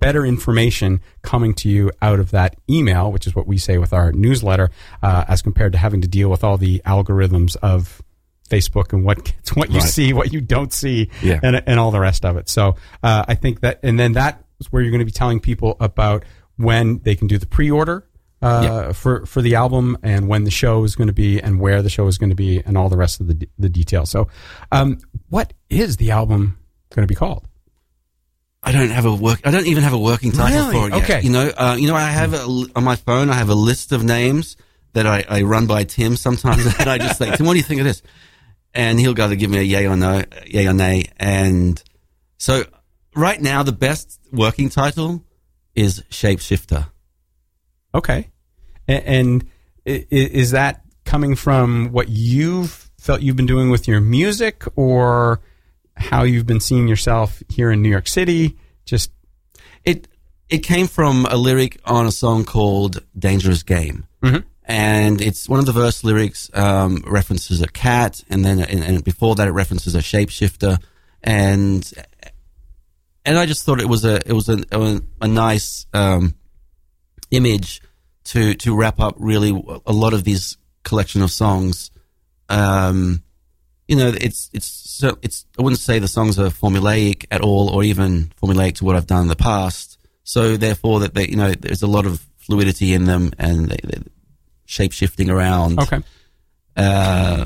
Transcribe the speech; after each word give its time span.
better 0.00 0.24
information 0.24 1.00
coming 1.22 1.54
to 1.54 1.68
you 1.68 1.92
out 2.02 2.18
of 2.18 2.30
that 2.32 2.56
email, 2.68 3.12
which 3.12 3.26
is 3.26 3.34
what 3.34 3.46
we 3.46 3.58
say 3.58 3.78
with 3.78 3.92
our 3.92 4.12
newsletter, 4.12 4.70
uh, 5.02 5.24
as 5.28 5.42
compared 5.42 5.72
to 5.72 5.78
having 5.78 6.00
to 6.00 6.08
deal 6.08 6.28
with 6.28 6.42
all 6.42 6.56
the 6.56 6.80
algorithms 6.86 7.56
of 7.56 8.02
Facebook 8.50 8.92
and 8.92 9.04
what 9.04 9.24
gets, 9.24 9.50
what 9.56 9.70
you 9.70 9.78
Right. 9.78 9.88
see, 9.88 10.12
what 10.12 10.32
you 10.32 10.40
don't 10.42 10.72
see, 10.72 11.08
Yeah. 11.22 11.40
and, 11.42 11.62
and 11.66 11.80
all 11.80 11.90
the 11.90 12.00
rest 12.00 12.24
of 12.26 12.36
it. 12.36 12.48
So 12.50 12.76
uh, 13.02 13.24
I 13.26 13.34
think 13.34 13.60
that, 13.60 13.80
and 13.82 13.98
then 13.98 14.12
that 14.12 14.44
is 14.60 14.70
where 14.70 14.82
you're 14.82 14.90
going 14.90 14.98
to 14.98 15.04
be 15.06 15.10
telling 15.12 15.40
people 15.40 15.76
about 15.80 16.24
when 16.56 16.98
they 17.04 17.14
can 17.14 17.26
do 17.28 17.38
the 17.38 17.46
pre-order. 17.46 18.06
Uh, 18.42 18.94
for 18.94 19.26
for 19.26 19.42
the 19.42 19.54
album 19.54 19.98
and 20.02 20.26
when 20.26 20.44
the 20.44 20.50
show 20.50 20.82
is 20.84 20.96
going 20.96 21.08
to 21.08 21.12
be 21.12 21.38
and 21.42 21.60
where 21.60 21.82
the 21.82 21.90
show 21.90 22.06
is 22.06 22.16
going 22.16 22.30
to 22.30 22.34
be 22.34 22.58
and 22.64 22.78
all 22.78 22.88
the 22.88 22.96
rest 22.96 23.20
of 23.20 23.26
the 23.26 23.46
the 23.58 23.68
details. 23.68 24.08
So, 24.08 24.28
um, 24.72 24.96
what 25.28 25.52
is 25.68 25.98
the 25.98 26.10
album 26.12 26.56
going 26.94 27.02
to 27.02 27.06
be 27.06 27.14
called? 27.14 27.46
I 28.62 28.72
don't 28.72 28.88
have 28.88 29.04
a 29.04 29.14
work. 29.14 29.40
I 29.44 29.50
don't 29.50 29.66
even 29.66 29.82
have 29.82 29.92
a 29.92 29.98
working 29.98 30.32
title 30.32 30.58
Really? 30.68 30.72
for 30.72 30.88
it 30.88 30.94
yet. 30.94 31.02
Okay. 31.04 31.20
You 31.20 31.28
know, 31.30 31.48
uh, 31.54 31.76
you 31.78 31.86
know, 31.88 31.94
I 31.94 32.08
have 32.08 32.32
a, 32.32 32.40
on 32.74 32.82
my 32.82 32.96
phone. 32.96 33.28
I 33.28 33.34
have 33.34 33.50
a 33.50 33.54
list 33.54 33.92
of 33.92 34.02
names 34.04 34.56
that 34.94 35.06
I, 35.06 35.22
I 35.28 35.42
run 35.42 35.66
by 35.66 35.84
Tim 35.84 36.16
sometimes, 36.16 36.64
and 36.80 36.88
I 36.88 36.96
just 36.96 37.18
say, 37.18 37.30
Tim, 37.36 37.44
what 37.44 37.52
do 37.52 37.58
you 37.58 37.62
think 37.64 37.80
of 37.82 37.86
this? 37.86 38.00
And 38.74 39.00
he'll 39.00 39.14
go 39.14 39.28
to 39.28 39.36
give 39.36 39.50
me 39.50 39.58
a 39.58 39.62
yay 39.62 39.86
or 39.86 39.96
no, 39.96 40.22
yay 40.46 40.66
or 40.66 40.72
nay. 40.72 41.04
And 41.18 41.82
so, 42.38 42.64
right 43.16 43.40
now, 43.40 43.62
the 43.62 43.72
best 43.72 44.20
working 44.32 44.68
title 44.68 45.24
is 45.74 46.02
Shapeshifter. 46.10 46.86
Okay. 47.94 48.28
And 48.86 49.44
i- 49.86 50.06
is 50.10 50.52
that 50.52 50.82
coming 51.04 51.34
from 51.34 51.90
what 51.90 52.08
you've 52.08 52.90
felt 52.98 53.22
you've 53.22 53.36
been 53.36 53.46
doing 53.46 53.70
with 53.70 53.88
your 53.88 54.00
music 54.00 54.62
or 54.76 55.40
how 55.96 56.22
you've 56.22 56.46
been 56.46 56.60
seeing 56.60 56.86
yourself 56.86 57.42
here 57.48 57.70
in 57.72 57.82
New 57.82 57.88
York 57.90 58.06
City? 58.08 58.56
Just, 58.84 59.10
It 59.84 60.06
it 60.48 60.58
came 60.58 60.86
from 60.88 61.26
a 61.26 61.36
lyric 61.36 61.80
on 61.84 62.06
a 62.06 62.12
song 62.12 62.44
called 62.44 63.02
"Dangerous 63.18 63.62
Game," 63.62 64.04
mm-hmm. 64.22 64.46
And 64.70 65.20
it's 65.20 65.48
one 65.48 65.58
of 65.58 65.66
the 65.66 65.72
verse 65.72 66.04
lyrics 66.04 66.48
um, 66.54 67.02
references 67.04 67.60
a 67.60 67.66
cat, 67.66 68.22
and 68.30 68.44
then 68.44 68.60
and, 68.60 68.84
and 68.84 69.02
before 69.02 69.34
that 69.34 69.48
it 69.48 69.50
references 69.50 69.96
a 69.96 69.98
shapeshifter, 69.98 70.80
and 71.24 71.92
and 73.24 73.36
I 73.36 73.46
just 73.46 73.66
thought 73.66 73.80
it 73.80 73.88
was 73.88 74.04
a 74.04 74.20
it 74.24 74.32
was 74.32 74.48
a 74.48 74.62
a, 74.70 75.02
a 75.22 75.26
nice 75.26 75.86
um, 75.92 76.36
image 77.32 77.82
to 78.26 78.54
to 78.54 78.76
wrap 78.76 79.00
up 79.00 79.16
really 79.18 79.50
a 79.86 79.92
lot 79.92 80.14
of 80.14 80.22
these 80.22 80.56
collection 80.84 81.22
of 81.22 81.32
songs. 81.32 81.90
Um, 82.48 83.24
you 83.88 83.96
know, 83.96 84.12
it's 84.20 84.50
it's 84.52 85.02
it's. 85.02 85.46
I 85.58 85.62
wouldn't 85.62 85.80
say 85.80 85.98
the 85.98 86.06
songs 86.06 86.38
are 86.38 86.46
formulaic 86.46 87.26
at 87.32 87.40
all, 87.40 87.70
or 87.70 87.82
even 87.82 88.32
formulaic 88.40 88.76
to 88.76 88.84
what 88.84 88.94
I've 88.94 89.08
done 89.08 89.22
in 89.22 89.28
the 89.28 89.34
past. 89.34 89.98
So 90.22 90.56
therefore, 90.56 91.00
that 91.00 91.14
they, 91.14 91.26
you 91.26 91.34
know, 91.34 91.50
there's 91.54 91.82
a 91.82 91.88
lot 91.88 92.06
of 92.06 92.24
fluidity 92.36 92.94
in 92.94 93.06
them, 93.06 93.32
and 93.36 93.68
they, 93.68 93.80
they 93.82 93.98
shape 94.70 94.92
shifting 94.92 95.28
around. 95.30 95.80
okay. 95.80 96.00
Uh, 96.76 97.44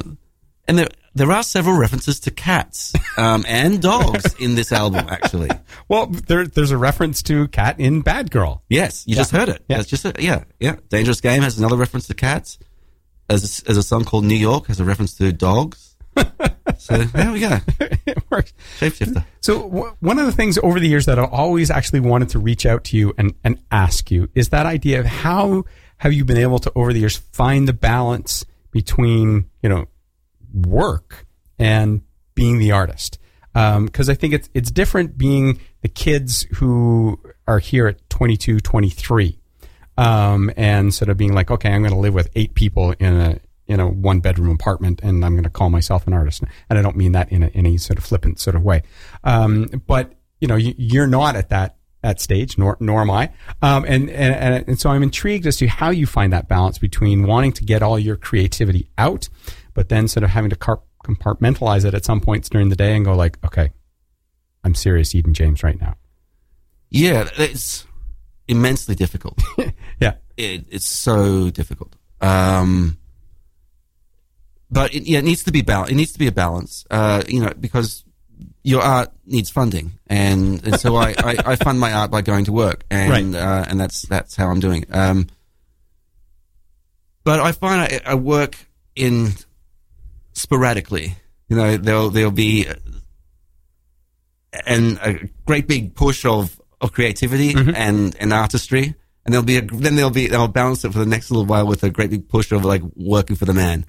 and 0.68 0.78
there 0.78 0.88
there 1.14 1.30
are 1.32 1.42
several 1.42 1.76
references 1.76 2.20
to 2.20 2.30
cats 2.30 2.92
um, 3.16 3.44
and 3.48 3.80
dogs 3.80 4.34
in 4.38 4.54
this 4.54 4.72
album. 4.72 5.06
Actually, 5.08 5.50
Well, 5.88 6.06
there, 6.06 6.46
there's 6.46 6.70
a 6.72 6.76
reference 6.78 7.22
to 7.24 7.48
Cat 7.48 7.78
in 7.78 8.02
Bad 8.02 8.30
Girl. 8.30 8.62
yes, 8.68 9.04
you 9.06 9.14
just 9.14 9.30
heard 9.30 9.48
it. 9.48 9.62
Yeah. 9.68 9.80
It's 9.80 9.88
just 9.88 10.04
a, 10.04 10.12
yeah, 10.18 10.44
yeah. 10.58 10.76
Dangerous 10.88 11.20
Game 11.20 11.42
has 11.42 11.58
another 11.58 11.76
reference 11.76 12.06
to 12.08 12.14
cats. 12.14 12.58
As 13.28 13.62
a, 13.64 13.70
as 13.70 13.76
a 13.78 13.82
song 13.82 14.04
called 14.04 14.24
New 14.24 14.34
York 14.34 14.66
has 14.66 14.80
a 14.80 14.84
reference 14.84 15.14
to 15.14 15.32
dogs. 15.32 15.96
so 16.78 16.98
there 16.98 17.32
we 17.32 17.40
go. 17.40 17.58
it 17.80 18.18
works. 18.30 18.52
Shapeshifter. 18.78 19.24
So 19.40 19.62
w- 19.68 19.96
one 20.00 20.18
of 20.18 20.26
the 20.26 20.32
things 20.32 20.58
over 20.62 20.78
the 20.78 20.88
years 20.88 21.06
that 21.06 21.18
I've 21.18 21.32
always 21.32 21.70
actually 21.70 22.00
wanted 22.00 22.28
to 22.30 22.38
reach 22.38 22.66
out 22.66 22.84
to 22.84 22.96
you 22.98 23.14
and, 23.16 23.34
and 23.42 23.58
ask 23.70 24.10
you 24.10 24.28
is 24.34 24.50
that 24.50 24.66
idea 24.66 25.00
of 25.00 25.06
how 25.06 25.64
have 25.98 26.12
you 26.12 26.24
been 26.24 26.36
able 26.36 26.58
to 26.58 26.72
over 26.74 26.92
the 26.92 27.00
years 27.00 27.16
find 27.16 27.68
the 27.68 27.72
balance 27.72 28.44
between 28.70 29.50
you 29.62 29.68
know 29.68 29.86
work 30.52 31.26
and 31.58 32.02
being 32.34 32.58
the 32.58 32.72
artist 32.72 33.18
because 33.54 34.08
I 34.08 34.14
think 34.14 34.34
it's 34.34 34.50
it's 34.52 34.70
different 34.70 35.16
being 35.16 35.60
the 35.82 35.88
kids 35.88 36.42
who 36.54 37.20
are 37.46 37.60
here 37.60 37.86
at 37.86 38.08
22, 38.10 38.60
23 38.60 39.38
um, 39.96 40.50
and 40.56 40.92
sort 40.92 41.08
of 41.08 41.16
being 41.16 41.34
like, 41.34 41.50
okay, 41.50 41.70
I'm 41.70 41.82
going 41.82 41.92
to 41.92 41.98
live 41.98 42.14
with 42.14 42.30
eight 42.34 42.54
people 42.54 42.94
in 42.98 43.14
a 43.14 43.40
in 43.66 43.80
a 43.80 43.88
one 43.88 44.20
bedroom 44.20 44.50
apartment, 44.50 45.00
and 45.02 45.24
I'm 45.24 45.34
going 45.34 45.44
to 45.44 45.50
call 45.50 45.70
myself 45.70 46.06
an 46.06 46.12
artist. 46.12 46.42
And 46.68 46.78
I 46.78 46.82
don't 46.82 46.96
mean 46.96 47.12
that 47.12 47.30
in 47.30 47.44
a, 47.44 47.46
any 47.48 47.78
sort 47.78 47.98
of 47.98 48.04
flippant 48.04 48.40
sort 48.40 48.56
of 48.56 48.62
way. 48.62 48.82
Um, 49.22 49.82
but 49.86 50.12
you 50.40 50.48
know, 50.48 50.56
you, 50.56 50.74
you're 50.76 51.06
not 51.06 51.36
at 51.36 51.50
that 51.50 51.76
at 52.04 52.20
stage, 52.20 52.56
nor 52.58 52.76
nor 52.78 53.00
am 53.00 53.10
I. 53.10 53.32
Um, 53.62 53.84
and, 53.88 54.08
and 54.10 54.68
and 54.68 54.78
so 54.78 54.90
I'm 54.90 55.02
intrigued 55.02 55.46
as 55.46 55.56
to 55.56 55.66
how 55.66 55.90
you 55.90 56.06
find 56.06 56.32
that 56.32 56.46
balance 56.48 56.78
between 56.78 57.26
wanting 57.26 57.52
to 57.54 57.64
get 57.64 57.82
all 57.82 57.98
your 57.98 58.16
creativity 58.16 58.88
out, 58.98 59.28
but 59.72 59.88
then 59.88 60.06
sort 60.06 60.22
of 60.22 60.30
having 60.30 60.50
to 60.50 60.56
car- 60.56 60.82
compartmentalize 61.04 61.84
it 61.84 61.94
at 61.94 62.04
some 62.04 62.20
points 62.20 62.48
during 62.48 62.68
the 62.68 62.76
day 62.76 62.94
and 62.94 63.04
go 63.04 63.14
like, 63.14 63.38
okay, 63.44 63.70
I'm 64.62 64.74
serious, 64.74 65.14
Eden 65.14 65.34
James, 65.34 65.62
right 65.62 65.80
now. 65.80 65.96
Yeah, 66.90 67.28
it's 67.36 67.86
immensely 68.46 68.94
difficult. 68.94 69.40
Yeah. 70.00 70.14
it, 70.36 70.64
it's 70.70 70.86
so 70.86 71.48
difficult. 71.50 71.96
Um, 72.20 72.98
but 74.70 74.94
it, 74.94 75.04
yeah, 75.04 75.18
it 75.20 75.24
needs 75.24 75.44
to 75.44 75.52
be 75.52 75.62
bal- 75.62 75.84
It 75.84 75.94
needs 75.94 76.12
to 76.12 76.18
be 76.18 76.26
a 76.26 76.32
balance. 76.32 76.84
Uh, 76.90 77.22
you 77.28 77.40
know, 77.40 77.52
because 77.58 78.04
your 78.64 78.80
art 78.82 79.12
needs 79.26 79.50
funding, 79.50 79.92
and, 80.06 80.66
and 80.66 80.80
so 80.80 80.96
I, 80.96 81.14
I, 81.18 81.36
I 81.44 81.56
fund 81.56 81.78
my 81.78 81.92
art 81.92 82.10
by 82.10 82.22
going 82.22 82.46
to 82.46 82.52
work, 82.52 82.84
and 82.90 83.34
Right. 83.34 83.40
uh, 83.42 83.64
and 83.68 83.78
that's 83.78 84.02
that's 84.02 84.34
how 84.34 84.48
I'm 84.48 84.58
doing. 84.60 84.82
it. 84.82 84.90
Um, 84.94 85.28
but 87.24 87.40
I 87.40 87.52
find 87.52 87.80
I, 87.80 88.00
I 88.12 88.14
work 88.14 88.56
in 88.96 89.32
sporadically. 90.32 91.16
You 91.48 91.56
know, 91.56 91.76
there'll 91.76 92.08
there'll 92.10 92.30
be 92.30 92.66
and 94.66 94.98
a 95.02 95.28
great 95.46 95.66
big 95.68 95.94
push 95.94 96.24
of 96.24 96.58
of 96.80 96.92
creativity 96.92 97.52
and 97.54 98.16
and 98.18 98.32
artistry, 98.32 98.94
and 99.26 99.32
there'll 99.34 99.44
be 99.44 99.56
a, 99.58 99.62
then 99.62 99.96
there'll 99.96 100.10
be 100.10 100.32
I'll 100.32 100.48
balance 100.48 100.84
it 100.86 100.92
for 100.92 100.98
the 101.00 101.06
next 101.06 101.30
little 101.30 101.44
while 101.44 101.66
with 101.66 101.82
a 101.84 101.90
great 101.90 102.08
big 102.10 102.28
push 102.28 102.50
of 102.50 102.64
like 102.64 102.82
working 102.96 103.36
for 103.36 103.44
the 103.44 103.52
man. 103.54 103.84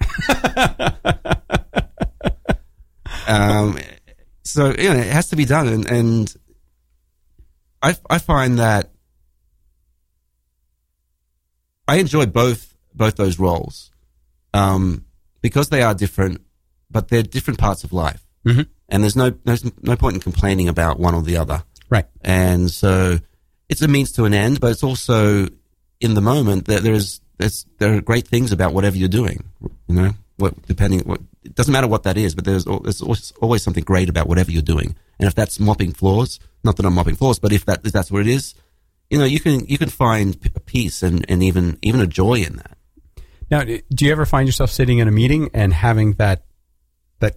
um, 3.26 3.78
so 4.46 4.74
you 4.78 4.88
know 4.88 4.96
it 4.96 5.12
has 5.12 5.30
to 5.30 5.36
be 5.36 5.44
done, 5.44 5.68
and 5.68 5.90
and 5.90 6.34
I 7.82 7.96
I 8.08 8.18
find 8.18 8.58
that 8.58 8.90
I 11.88 11.96
enjoy 11.96 12.26
both 12.26 12.74
both 12.94 13.16
those 13.16 13.38
roles, 13.38 13.90
um, 14.54 15.04
because 15.40 15.68
they 15.68 15.82
are 15.82 15.94
different, 15.94 16.40
but 16.90 17.08
they're 17.08 17.22
different 17.22 17.58
parts 17.58 17.84
of 17.84 17.92
life, 17.92 18.22
mm-hmm. 18.44 18.62
and 18.88 19.02
there's 19.02 19.16
no 19.16 19.30
there's 19.44 19.64
no 19.82 19.96
point 19.96 20.14
in 20.14 20.20
complaining 20.20 20.68
about 20.68 20.98
one 20.98 21.14
or 21.14 21.22
the 21.22 21.36
other. 21.36 21.62
Right. 21.88 22.06
And 22.22 22.70
so 22.70 23.18
it's 23.68 23.82
a 23.82 23.88
means 23.88 24.12
to 24.12 24.24
an 24.24 24.34
end, 24.34 24.60
but 24.60 24.70
it's 24.72 24.82
also 24.82 25.48
in 26.00 26.14
the 26.14 26.20
moment 26.20 26.66
that 26.66 26.82
there's, 26.82 27.20
there's 27.38 27.66
there 27.78 27.94
are 27.94 28.00
great 28.00 28.26
things 28.26 28.52
about 28.52 28.72
whatever 28.72 28.96
you're 28.96 29.08
doing. 29.08 29.44
You 29.88 29.94
know, 29.94 30.10
what 30.36 30.60
depending 30.66 31.00
what 31.00 31.20
it 31.42 31.54
doesn't 31.54 31.72
matter 31.72 31.86
what 31.86 32.02
that 32.04 32.16
is, 32.16 32.34
but 32.34 32.44
there's 32.44 32.64
there's 32.64 33.02
always, 33.02 33.62
something 33.62 33.84
great 33.84 34.08
about 34.08 34.28
whatever 34.28 34.50
you're 34.50 34.62
doing. 34.62 34.96
And 35.18 35.26
if 35.26 35.34
that's 35.34 35.58
mopping 35.58 35.92
floors, 35.92 36.38
not 36.64 36.76
that 36.76 36.86
I'm 36.86 36.94
mopping 36.94 37.16
floors, 37.16 37.38
but 37.38 37.52
if 37.52 37.64
that 37.66 37.80
if 37.84 37.92
that's 37.92 38.10
what 38.10 38.22
it 38.22 38.28
is, 38.28 38.54
you 39.10 39.18
know, 39.18 39.24
you 39.24 39.40
can 39.40 39.66
you 39.66 39.78
can 39.78 39.88
find 39.88 40.36
a 40.54 40.60
peace 40.60 41.02
and, 41.02 41.24
and 41.28 41.42
even 41.42 41.78
even 41.82 42.00
a 42.00 42.06
joy 42.06 42.34
in 42.34 42.56
that. 42.56 42.76
Now, 43.50 43.62
do 43.62 44.04
you 44.04 44.10
ever 44.10 44.26
find 44.26 44.48
yourself 44.48 44.70
sitting 44.70 44.98
in 44.98 45.08
a 45.08 45.12
meeting 45.12 45.50
and 45.54 45.72
having 45.72 46.14
that 46.14 46.44
that 47.20 47.36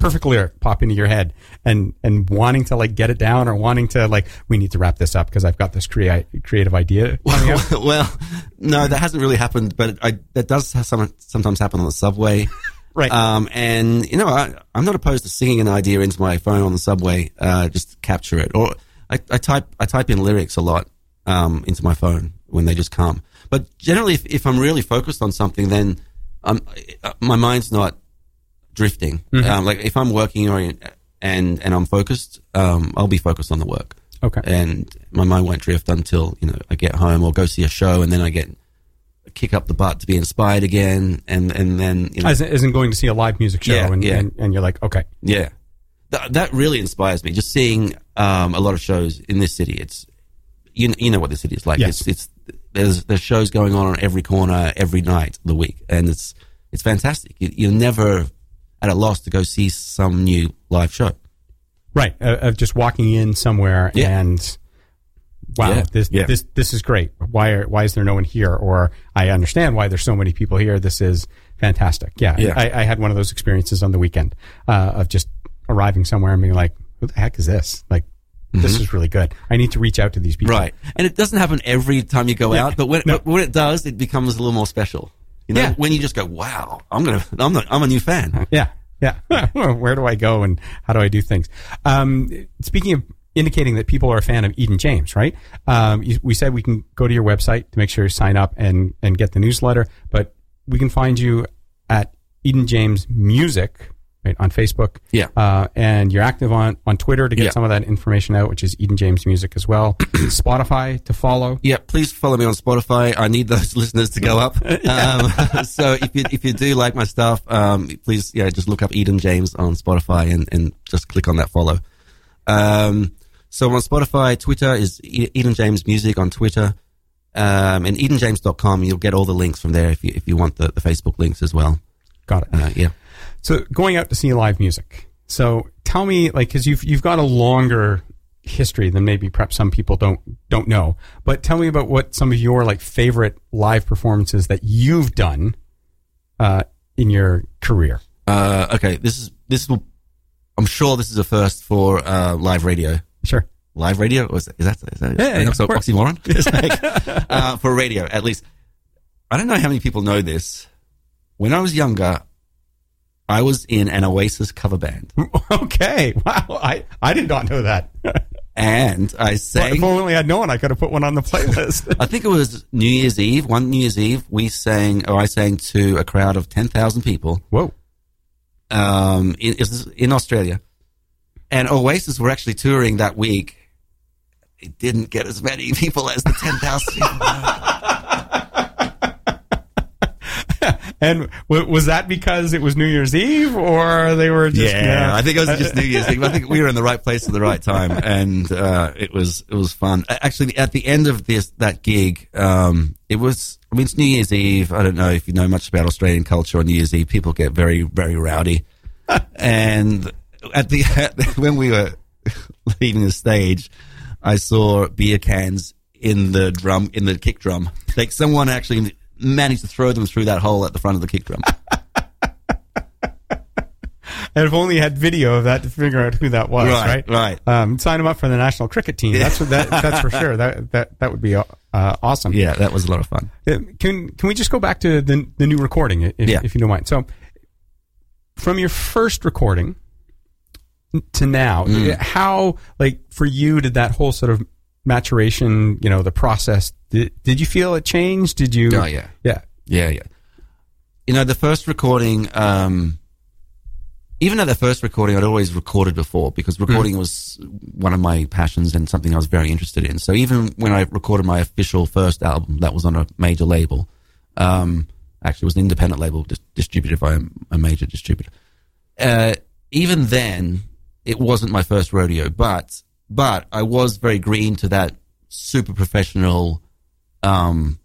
perfect 0.00 0.24
lyric 0.26 0.58
pop 0.58 0.82
into 0.82 0.94
your 0.94 1.06
head 1.06 1.34
and 1.64 1.94
and 2.02 2.28
wanting 2.30 2.64
to 2.64 2.74
like 2.74 2.94
get 2.94 3.10
it 3.10 3.18
down 3.18 3.46
or 3.46 3.54
wanting 3.54 3.86
to 3.86 4.08
like 4.08 4.26
we 4.48 4.58
need 4.58 4.72
to 4.72 4.78
wrap 4.78 4.98
this 4.98 5.14
up 5.14 5.28
because 5.28 5.44
I've 5.44 5.58
got 5.58 5.72
this 5.72 5.86
crea- 5.86 6.26
creative 6.42 6.74
idea 6.74 7.18
well, 7.24 8.12
no, 8.58 8.86
that 8.86 8.98
hasn't 8.98 9.20
really 9.20 9.36
happened, 9.36 9.76
but 9.76 9.98
I, 10.02 10.18
that 10.34 10.48
does 10.48 10.68
some, 10.68 11.12
sometimes 11.18 11.58
happen 11.58 11.80
on 11.80 11.86
the 11.86 11.92
subway. 11.92 12.48
Right. 12.92 13.12
Um, 13.12 13.48
and 13.52 14.04
you 14.10 14.16
know, 14.16 14.26
I, 14.26 14.52
I'm 14.74 14.84
not 14.84 14.96
opposed 14.96 15.22
to 15.22 15.30
singing 15.30 15.60
an 15.60 15.68
idea 15.68 16.00
into 16.00 16.20
my 16.20 16.38
phone 16.38 16.62
on 16.62 16.72
the 16.72 16.78
subway, 16.78 17.30
uh, 17.38 17.68
just 17.68 17.92
to 17.92 17.96
capture 17.98 18.36
it. 18.40 18.50
Or 18.52 18.74
I, 19.08 19.20
I 19.30 19.38
type, 19.38 19.68
I 19.78 19.86
type 19.86 20.10
in 20.10 20.20
lyrics 20.24 20.56
a 20.56 20.60
lot, 20.60 20.88
um, 21.24 21.62
into 21.68 21.84
my 21.84 21.94
phone 21.94 22.32
when 22.46 22.64
they 22.64 22.74
just 22.74 22.90
come. 22.90 23.22
But 23.48 23.78
generally, 23.78 24.14
if, 24.14 24.26
if 24.26 24.44
I'm 24.44 24.58
really 24.58 24.82
focused 24.82 25.22
on 25.22 25.30
something, 25.30 25.68
then, 25.68 26.00
um, 26.42 26.60
uh, 27.04 27.12
my 27.20 27.36
mind's 27.36 27.70
not 27.70 27.96
drifting. 28.80 29.22
Um, 29.32 29.64
like 29.66 29.80
if 29.84 29.94
I'm 29.96 30.10
working 30.10 30.48
or, 30.48 30.58
and, 30.58 31.62
and 31.62 31.74
I'm 31.74 31.84
focused, 31.86 32.40
um, 32.54 32.92
I'll 32.96 33.08
be 33.18 33.18
focused 33.18 33.52
on 33.52 33.58
the 33.58 33.66
work 33.66 33.94
Okay. 34.22 34.40
and 34.44 34.88
my 35.10 35.24
mind 35.24 35.44
won't 35.46 35.62
drift 35.62 35.88
until 35.88 36.36
you 36.40 36.48
know 36.48 36.58
I 36.70 36.74
get 36.76 36.94
home 36.94 37.22
or 37.24 37.32
go 37.32 37.46
see 37.46 37.64
a 37.64 37.68
show, 37.68 38.02
and 38.02 38.10
then 38.12 38.20
I 38.20 38.30
get 38.30 38.48
kick 39.34 39.52
up 39.54 39.66
the 39.66 39.74
butt 39.74 40.00
to 40.00 40.06
be 40.06 40.16
inspired 40.16 40.62
again, 40.62 41.22
and 41.26 41.50
and 41.60 41.78
then 41.78 42.10
you 42.14 42.22
know, 42.22 42.28
As 42.30 42.40
isn't 42.40 42.72
going 42.72 42.90
to 42.90 42.96
see 42.96 43.06
a 43.08 43.14
live 43.14 43.38
music 43.38 43.62
show 43.64 43.74
Yeah, 43.74 43.92
and, 43.92 44.04
yeah. 44.04 44.18
and 44.18 44.32
and 44.38 44.52
you're 44.52 44.62
like 44.62 44.82
okay 44.82 45.04
yeah, 45.22 45.48
that 46.10 46.32
that 46.34 46.52
really 46.52 46.80
inspires 46.80 47.22
me. 47.24 47.32
Just 47.32 47.50
seeing 47.52 47.94
um, 48.16 48.54
a 48.54 48.60
lot 48.60 48.74
of 48.74 48.80
shows 48.80 49.20
in 49.20 49.38
this 49.40 49.54
city, 49.54 49.72
it's 49.74 50.06
you 50.74 50.92
you 50.98 51.10
know 51.10 51.20
what 51.20 51.30
the 51.30 51.36
city 51.36 51.54
is 51.56 51.66
like. 51.66 51.78
Yes. 51.78 52.06
It's 52.06 52.08
it's 52.08 52.28
there's 52.72 53.04
there's 53.04 53.20
shows 53.22 53.50
going 53.50 53.74
on 53.74 53.86
on 53.86 53.96
every 54.00 54.22
corner 54.22 54.72
every 54.76 55.02
night 55.02 55.36
of 55.38 55.44
the 55.44 55.54
week, 55.54 55.76
and 55.88 56.08
it's 56.08 56.34
it's 56.72 56.82
fantastic. 56.82 57.34
You, 57.38 57.70
never 57.70 58.26
at 58.82 58.88
a 58.90 58.94
loss 58.94 59.20
to 59.20 59.30
go 59.30 59.42
see 59.42 59.68
some 59.68 60.24
new 60.24 60.52
live 60.70 60.92
show. 60.92 61.12
right 61.94 62.14
uh, 62.20 62.38
of 62.42 62.56
just 62.56 62.74
walking 62.74 63.12
in 63.12 63.34
somewhere 63.34 63.90
Yeah. 63.94 64.20
and 64.20 64.58
wow 65.56 65.70
Yeah, 65.70 65.84
this 65.92 66.08
yeah. 66.12 66.26
this 66.26 66.44
this 66.54 66.72
is 66.72 66.82
great 66.82 67.10
why 67.18 67.50
are, 67.50 67.66
why 67.68 67.84
is 67.84 67.94
there 67.94 68.04
no 68.04 68.14
one 68.14 68.24
here 68.24 68.54
or 68.54 68.90
I 69.16 69.30
understand 69.30 69.74
why 69.74 69.88
there's 69.88 70.02
so 70.04 70.14
many 70.16 70.32
people 70.32 70.58
here 70.58 70.78
this 70.78 71.00
is 71.00 71.26
fantastic 71.58 72.12
yeah. 72.18 72.36
I, 72.56 72.70
I 72.80 72.82
had 72.84 72.98
one 72.98 73.10
of 73.10 73.16
those 73.16 73.32
experiences 73.32 73.82
on 73.82 73.90
the 73.92 73.98
weekend 73.98 74.34
uh, 74.68 74.92
of 74.94 75.08
just 75.08 75.28
arriving 75.68 76.04
somewhere 76.04 76.32
and 76.32 76.40
being 76.42 76.54
like 76.54 76.74
who 77.00 77.06
the 77.08 77.14
heck 77.14 77.38
is 77.38 77.46
this 77.46 77.84
like 77.90 78.04
this 78.52 78.80
is 78.80 78.92
really 78.92 79.06
good 79.08 79.32
I 79.48 79.56
need 79.56 79.72
to 79.72 79.78
reach 79.78 79.98
out 79.98 80.12
to 80.14 80.20
these 80.20 80.36
people 80.36 80.54
Mm-hmm. 80.54 80.62
Right. 80.62 80.74
And 80.96 81.06
it 81.06 81.14
doesn't 81.16 81.38
happen 81.38 81.60
every 81.64 82.02
time 82.02 82.28
you 82.28 82.34
go 82.34 82.52
out, 82.52 82.76
but 82.76 82.86
when, 82.86 83.02
No. 83.06 83.18
when 83.22 83.42
it 83.44 83.52
does, 83.52 83.86
it 83.86 83.96
becomes 83.96 84.34
a 84.34 84.38
little 84.38 84.52
more 84.52 84.66
special. 84.66 85.12
You 85.50 85.54
know, 85.54 85.62
Yeah. 85.62 85.74
when 85.74 85.90
you 85.90 85.98
just 85.98 86.14
go, 86.14 86.24
wow, 86.24 86.80
I'm 86.92 87.04
to, 87.06 87.24
I'm, 87.36 87.52
not, 87.52 87.66
I'm 87.70 87.82
a 87.82 87.88
new 87.88 87.98
fan. 87.98 88.46
Yeah, 88.52 88.68
yeah. 89.02 89.16
Where 89.52 89.96
do 89.96 90.06
I 90.06 90.14
go 90.14 90.44
and 90.44 90.60
how 90.84 90.92
do 90.92 91.00
I 91.00 91.08
do 91.08 91.20
things? 91.20 91.48
Um, 91.84 92.46
speaking 92.62 92.92
of 92.92 93.02
indicating 93.34 93.74
that 93.74 93.88
people 93.88 94.12
are 94.12 94.18
a 94.18 94.22
fan 94.22 94.44
of 94.44 94.54
Eden 94.56 94.78
James, 94.78 95.16
right? 95.16 95.34
Um, 95.66 96.04
you, 96.04 96.20
we 96.22 96.34
said 96.34 96.54
we 96.54 96.62
can 96.62 96.84
go 96.94 97.08
to 97.08 97.12
your 97.12 97.24
website 97.24 97.68
to 97.72 97.78
make 97.78 97.90
sure 97.90 98.04
you 98.04 98.08
sign 98.10 98.36
up 98.36 98.54
and 98.56 98.94
and 99.02 99.18
get 99.18 99.32
the 99.32 99.40
newsletter, 99.40 99.86
but 100.12 100.36
we 100.68 100.78
can 100.78 100.88
find 100.88 101.18
you 101.18 101.46
at 101.88 102.14
Eden 102.44 102.68
James 102.68 103.08
Music. 103.10 103.90
Right, 104.22 104.36
on 104.38 104.50
Facebook. 104.50 104.96
Yeah. 105.12 105.28
Uh, 105.34 105.68
and 105.74 106.12
you're 106.12 106.22
active 106.22 106.52
on, 106.52 106.76
on 106.86 106.98
Twitter 106.98 107.26
to 107.26 107.34
get 107.34 107.44
Yeah. 107.44 107.50
some 107.52 107.62
of 107.62 107.70
that 107.70 107.84
information 107.84 108.34
out, 108.34 108.50
which 108.50 108.62
is 108.62 108.76
Eden 108.78 108.98
James 108.98 109.24
Music 109.24 109.54
as 109.56 109.66
well. 109.66 109.94
Spotify 110.28 111.02
to 111.04 111.14
follow. 111.14 111.58
Yeah, 111.62 111.78
please 111.86 112.12
follow 112.12 112.36
me 112.36 112.44
on 112.44 112.52
Spotify. 112.52 113.14
I 113.16 113.28
need 113.28 113.48
those 113.48 113.74
listeners 113.78 114.10
to 114.10 114.20
go 114.20 114.38
up. 114.38 114.56
Um, 114.90 115.64
so 115.64 115.94
if 115.94 116.14
you 116.14 116.24
if 116.30 116.44
you 116.44 116.52
do 116.52 116.74
like 116.74 116.94
my 116.94 117.04
stuff, 117.04 117.40
um, 117.50 117.88
please 118.04 118.34
yeah, 118.34 118.50
just 118.50 118.68
look 118.68 118.82
up 118.82 118.94
Eden 118.94 119.18
James 119.18 119.54
on 119.54 119.72
Spotify 119.74 120.30
and, 120.32 120.48
and 120.52 120.72
just 120.84 121.08
click 121.08 121.26
on 121.28 121.36
that 121.36 121.48
follow. 121.48 121.78
Um, 122.46 123.12
so 123.48 123.70
on 123.70 123.80
Spotify, 123.80 124.38
Twitter 124.38 124.74
is 124.74 125.00
Eden 125.02 125.54
James 125.54 125.86
Music 125.86 126.18
on 126.18 126.30
Twitter, 126.30 126.74
um, 127.34 127.86
and 127.86 127.96
EdenJames.com. 127.96 128.84
You'll 128.84 128.98
get 128.98 129.14
all 129.14 129.24
the 129.24 129.32
links 129.34 129.60
from 129.60 129.72
there 129.72 129.90
if 129.90 130.04
you 130.04 130.12
if 130.14 130.26
you 130.28 130.36
want 130.36 130.56
the, 130.56 130.68
the 130.72 130.80
Facebook 130.80 131.18
links 131.18 131.42
as 131.42 131.54
well. 131.54 131.80
Got 132.26 132.42
it. 132.44 132.48
Uh, 132.52 132.70
yeah. 132.76 132.88
So 133.42 133.60
going 133.72 133.96
out 133.96 134.08
to 134.10 134.14
see 134.14 134.32
live 134.34 134.60
music. 134.60 135.08
So 135.26 135.68
tell 135.84 136.04
me, 136.06 136.30
like, 136.30 136.48
because 136.48 136.66
you've 136.66 136.84
you've 136.84 137.02
got 137.02 137.18
a 137.18 137.22
longer 137.22 138.02
history 138.42 138.90
than 138.90 139.04
maybe 139.04 139.28
perhaps 139.30 139.56
some 139.56 139.70
people 139.70 139.96
don't 139.96 140.20
don't 140.48 140.66
know. 140.68 140.96
But 141.24 141.42
tell 141.42 141.58
me 141.58 141.68
about 141.68 141.88
what 141.88 142.14
some 142.14 142.32
of 142.32 142.38
your 142.38 142.64
like 142.64 142.80
favorite 142.80 143.38
live 143.52 143.86
performances 143.86 144.48
that 144.48 144.60
you've 144.64 145.14
done 145.14 145.54
uh, 146.38 146.64
in 146.96 147.10
your 147.10 147.44
career. 147.60 148.00
Uh, 148.26 148.66
okay, 148.74 148.96
this 148.96 149.18
is 149.18 149.30
this 149.48 149.68
will. 149.68 149.84
I'm 150.58 150.66
sure 150.66 150.96
this 150.96 151.10
is 151.10 151.18
a 151.18 151.24
first 151.24 151.64
for 151.64 152.06
uh, 152.06 152.34
live 152.34 152.64
radio. 152.64 152.98
Sure. 153.24 153.48
Live 153.74 154.00
radio? 154.00 154.26
Is, 154.34 154.48
is 154.58 154.66
that 154.66 154.76
is 154.92 155.00
that 155.00 155.18
Yeah, 155.18 155.38
yeah, 155.38 155.44
course. 155.44 155.58
oxymoron? 155.58 156.18
It's 156.26 156.52
like, 156.52 157.26
uh, 157.30 157.56
for 157.56 157.74
radio, 157.74 158.04
at 158.04 158.24
least. 158.24 158.44
I 159.30 159.36
don't 159.36 159.46
know 159.46 159.56
how 159.58 159.68
many 159.68 159.78
people 159.80 160.02
know 160.02 160.22
this. 160.22 160.66
When 161.36 161.54
I 161.54 161.60
was 161.60 161.74
younger, 161.74 162.22
I 163.30 163.42
was 163.42 163.64
in 163.66 163.88
an 163.88 164.04
Oasis 164.04 164.52
cover 164.52 164.76
band, 164.76 165.12
Okay. 165.50 166.12
Wow. 166.26 166.46
I 166.62 166.84
I 167.00 167.14
did 167.14 167.28
not 167.28 167.48
know 167.48 167.62
that. 167.62 167.90
and 168.56 169.14
I 169.18 169.32
if 169.32 169.40
sang. 169.40 169.82
only 169.84 170.16
I'd 170.16 170.26
known, 170.26 170.50
I 170.50 170.56
could 170.58 170.70
have 170.70 170.78
put 170.80 170.90
one 170.90 171.04
on 171.04 171.14
the 171.14 171.22
playlist. 171.22 171.94
I 172.00 172.06
think 172.06 172.24
it 172.24 172.28
was 172.28 172.66
New 172.72 172.88
Year's 172.88 173.18
Eve. 173.18 173.46
One 173.46 173.70
New 173.70 173.78
Year's 173.80 173.98
Eve, 173.98 174.24
we 174.28 174.48
sang, 174.48 175.08
or 175.08 175.18
I 175.20 175.26
sang 175.26 175.56
to 175.72 175.96
a 175.98 176.04
crowd 176.04 176.36
of 176.36 176.48
ten 176.48 176.68
thousand 176.68 177.02
people. 177.02 177.40
Whoa. 177.50 177.72
um, 178.70 179.34
in, 179.38 179.54
in 179.96 180.12
Australia, 180.12 180.60
and 181.50 181.68
Oasis 181.68 182.18
were 182.20 182.30
actually 182.30 182.54
touring 182.54 182.96
that 182.98 183.16
week. 183.16 183.56
It 184.58 184.76
didn't 184.78 185.08
get 185.10 185.26
as 185.26 185.42
many 185.42 185.72
people 185.72 186.10
as 186.10 186.22
the 186.22 186.34
ten 186.38 186.56
thousand. 186.58 187.02
And 191.00 191.30
w- 191.48 191.66
was 191.66 191.86
that 191.86 192.08
because 192.08 192.52
it 192.52 192.60
was 192.60 192.76
New 192.76 192.84
Year's 192.84 193.14
Eve, 193.14 193.56
or 193.56 194.14
they 194.16 194.30
were 194.30 194.50
just? 194.50 194.74
yeah, 194.74 195.14
I 195.14 195.22
think 195.22 195.38
it 195.38 195.40
was 195.40 195.58
just 195.58 195.74
New 195.74 195.82
Year's 195.82 196.08
Eve. 196.10 196.22
I 196.22 196.28
think 196.28 196.48
we 196.48 196.60
were 196.60 196.68
in 196.68 196.74
the 196.74 196.82
right 196.82 197.02
place 197.02 197.26
at 197.26 197.32
the 197.32 197.40
right 197.40 197.60
time, 197.60 197.90
and 198.04 198.50
uh, 198.52 198.92
it 198.96 199.12
was 199.12 199.42
it 199.48 199.54
was 199.54 199.72
fun. 199.72 200.04
Actually, 200.08 200.56
at 200.58 200.72
the 200.72 200.86
end 200.86 201.06
of 201.06 201.24
this 201.26 201.50
that 201.58 201.82
gig, 201.82 202.28
um, 202.34 202.96
it 203.08 203.16
was. 203.16 203.58
I 203.72 203.76
mean, 203.76 203.84
it's 203.84 203.96
New 203.96 204.04
Year's 204.04 204.32
Eve. 204.32 204.72
I 204.72 204.82
don't 204.82 204.96
know 204.96 205.10
if 205.10 205.26
you 205.26 205.32
know 205.32 205.48
much 205.48 205.68
about 205.68 205.86
Australian 205.86 206.24
culture 206.24 206.58
on 206.58 206.66
New 206.66 206.74
Year's 206.74 206.92
Eve. 206.92 207.08
People 207.08 207.32
get 207.32 207.52
very 207.52 207.82
very 207.82 208.16
rowdy, 208.16 208.66
and 209.36 210.12
at 210.54 210.68
the 210.68 211.32
when 211.36 211.56
we 211.56 211.70
were 211.70 211.92
leaving 212.80 213.02
the 213.02 213.12
stage, 213.12 213.70
I 214.22 214.36
saw 214.36 214.86
beer 214.88 215.18
cans 215.18 215.72
in 215.94 216.32
the 216.32 216.50
drum 216.50 216.90
in 216.92 217.04
the 217.04 217.18
kick 217.18 217.38
drum. 217.38 217.70
Like 217.96 218.12
someone 218.12 218.48
actually 218.48 218.96
managed 219.22 219.60
to 219.62 219.66
throw 219.68 219.92
them 219.92 220.06
through 220.06 220.24
that 220.26 220.40
hole 220.40 220.64
at 220.66 220.72
the 220.72 220.78
front 220.78 220.94
of 220.96 221.00
the 221.00 221.06
kick 221.08 221.24
drum. 221.24 221.40
And 224.34 224.46
if 224.46 224.52
only 224.52 224.76
had 224.78 224.96
video 224.96 225.34
of 225.34 225.44
that 225.44 225.62
to 225.64 225.70
figure 225.70 226.00
out 226.00 226.14
who 226.14 226.28
that 226.30 226.48
was, 226.48 226.68
right? 226.68 227.04
Right, 227.08 227.38
right. 227.46 227.48
Um, 227.62 227.78
sign 227.80 227.98
him 227.98 228.06
up 228.06 228.16
for 228.18 228.28
the 228.28 228.36
national 228.36 228.68
cricket 228.68 228.96
team. 228.96 229.12
That's 229.14 229.40
what 229.40 229.50
that. 229.50 229.70
That's 229.70 230.00
for 230.00 230.10
sure. 230.10 230.36
That 230.36 230.70
that 230.70 230.98
that 231.00 231.10
would 231.10 231.20
be 231.20 231.34
uh, 231.34 231.42
awesome. 231.72 232.32
Yeah, 232.32 232.54
that 232.54 232.72
was 232.72 232.84
a 232.84 232.90
lot 232.90 233.00
of 233.00 233.06
fun. 233.06 233.30
Uh, 233.46 233.58
Can 233.80 234.08
can 234.10 234.28
we 234.28 234.34
just 234.34 234.50
go 234.50 234.60
back 234.60 234.80
to 234.80 235.00
the 235.00 235.26
the 235.38 235.46
new 235.48 235.56
recording, 235.56 236.02
if, 236.02 236.28
Yeah. 236.28 236.40
if 236.44 236.54
you 236.54 236.60
don't 236.60 236.68
mind? 236.68 236.86
So, 236.86 237.06
from 238.36 238.58
your 238.60 238.68
first 238.68 239.24
recording 239.24 239.74
to 241.14 241.26
now, 241.26 241.64
Mm. 241.64 241.96
how 241.96 242.56
like 242.78 243.00
for 243.10 243.26
you 243.26 243.60
did 243.60 243.74
that 243.74 243.92
whole 243.92 244.12
sort 244.12 244.30
of 244.30 244.44
maturation, 244.84 245.78
you 245.82 245.90
know, 245.90 246.02
the 246.02 246.12
process? 246.12 246.72
Did, 246.90 247.12
did 247.22 247.40
you 247.40 247.46
feel 247.46 247.74
it 247.74 247.84
changed? 247.84 248.36
Did 248.36 248.54
you? 248.54 248.70
Oh, 248.74 248.84
yeah. 248.84 249.08
yeah. 249.24 249.42
Yeah, 249.66 249.88
yeah. 249.88 250.02
You 251.06 251.14
know, 251.14 251.24
the 251.24 251.34
first 251.34 251.66
recording, 251.66 252.28
um, 252.34 252.98
even 254.20 254.38
at 254.38 254.46
the 254.46 254.54
first 254.54 254.82
recording, 254.82 255.16
I'd 255.16 255.24
always 255.24 255.54
recorded 255.54 255.94
before 255.94 256.30
because 256.30 256.60
recording 256.60 256.98
was 256.98 257.40
one 257.74 257.94
of 257.94 258.00
my 258.00 258.26
passions 258.26 258.74
and 258.74 258.88
something 258.88 259.14
I 259.14 259.16
was 259.16 259.26
very 259.26 259.50
interested 259.50 259.84
in. 259.84 259.98
So 259.98 260.12
even 260.12 260.48
when 260.56 260.72
I 260.72 260.82
recorded 260.90 261.24
my 261.24 261.40
official 261.40 261.86
first 261.86 262.22
album, 262.22 262.58
that 262.58 262.74
was 262.74 262.84
on 262.84 262.96
a 262.96 263.06
major 263.16 263.44
label. 263.44 263.88
Um, 264.36 264.88
actually, 265.24 265.46
it 265.46 265.50
was 265.50 265.56
an 265.56 265.62
independent 265.62 266.00
label 266.00 266.24
dis- 266.24 266.38
distributed 266.54 267.00
by 267.00 267.14
a, 267.14 267.20
a 267.52 267.58
major 267.58 267.86
distributor. 267.86 268.30
Uh, 268.98 269.34
even 269.70 270.06
then, 270.06 270.64
it 271.04 271.18
wasn't 271.18 271.52
my 271.52 271.62
first 271.62 271.92
rodeo, 271.92 272.28
but 272.28 272.82
but 273.08 273.46
I 273.50 273.62
was 273.62 273.96
very 273.96 274.18
green 274.18 274.54
to 274.56 274.68
that 274.68 274.96
super 275.28 275.72
professional 275.72 276.62
um, 277.22 277.78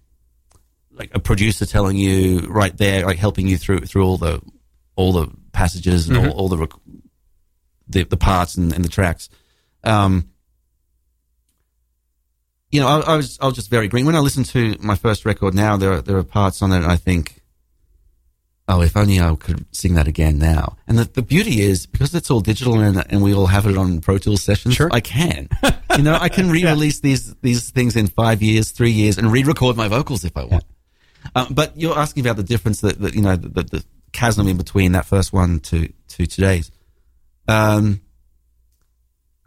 like 0.91 1.11
a 1.13 1.19
producer 1.19 1.65
telling 1.65 1.97
you 1.97 2.39
right 2.47 2.75
there, 2.75 3.05
like 3.05 3.17
helping 3.17 3.47
you 3.47 3.57
through 3.57 3.81
through 3.81 4.03
all 4.03 4.17
the 4.17 4.41
all 4.95 5.11
the 5.13 5.29
passages 5.51 6.07
and 6.07 6.17
all, 6.17 6.31
all 6.31 6.49
the, 6.49 6.57
rec- 6.57 6.69
the 7.87 8.03
the 8.03 8.17
parts 8.17 8.55
and, 8.55 8.73
and 8.73 8.83
the 8.83 8.89
tracks. 8.89 9.29
Um, 9.83 10.29
you 12.71 12.79
know, 12.79 12.87
I, 12.87 12.99
I 13.13 13.15
was 13.17 13.37
I 13.41 13.45
was 13.45 13.55
just 13.55 13.69
very 13.69 13.87
green 13.87 14.05
when 14.05 14.15
I 14.15 14.19
listened 14.19 14.47
to 14.47 14.75
my 14.79 14.95
first 14.95 15.25
record. 15.25 15.53
Now 15.53 15.77
there 15.77 15.93
are, 15.93 16.01
there 16.01 16.17
are 16.17 16.23
parts 16.23 16.61
on 16.61 16.71
it. 16.71 16.83
I 16.83 16.97
think, 16.97 17.41
oh, 18.67 18.81
if 18.81 18.97
only 18.97 19.19
I 19.19 19.33
could 19.35 19.65
sing 19.71 19.95
that 19.95 20.07
again 20.07 20.37
now. 20.37 20.77
And 20.87 20.97
the, 20.97 21.05
the 21.05 21.21
beauty 21.21 21.61
is 21.61 21.85
because 21.85 22.13
it's 22.15 22.31
all 22.31 22.41
digital 22.41 22.79
and 22.79 23.03
and 23.09 23.21
we 23.21 23.33
all 23.33 23.47
have 23.47 23.65
it 23.65 23.77
on 23.77 24.01
Pro 24.01 24.17
Tools 24.17 24.43
sessions. 24.43 24.75
Sure. 24.75 24.89
I 24.91 24.99
can, 24.99 25.49
you 25.97 26.03
know, 26.03 26.17
I 26.19 26.29
can 26.29 26.49
re-release 26.49 26.99
these 26.99 27.33
these 27.35 27.69
things 27.69 27.95
in 27.95 28.07
five 28.07 28.41
years, 28.41 28.71
three 28.71 28.91
years, 28.91 29.17
and 29.17 29.31
re-record 29.31 29.77
my 29.77 29.87
vocals 29.87 30.25
if 30.25 30.35
I 30.37 30.45
want. 30.45 30.63
Um, 31.35 31.47
but 31.51 31.77
you're 31.77 31.97
asking 31.97 32.25
about 32.25 32.35
the 32.35 32.43
difference 32.43 32.81
that, 32.81 32.99
that 33.01 33.15
you 33.15 33.21
know 33.21 33.35
the, 33.35 33.49
the, 33.49 33.63
the 33.63 33.85
chasm 34.11 34.47
in 34.47 34.57
between 34.57 34.93
that 34.93 35.05
first 35.05 35.33
one 35.33 35.59
to 35.61 35.91
to 36.09 36.25
today's. 36.25 36.71
Um, 37.47 38.01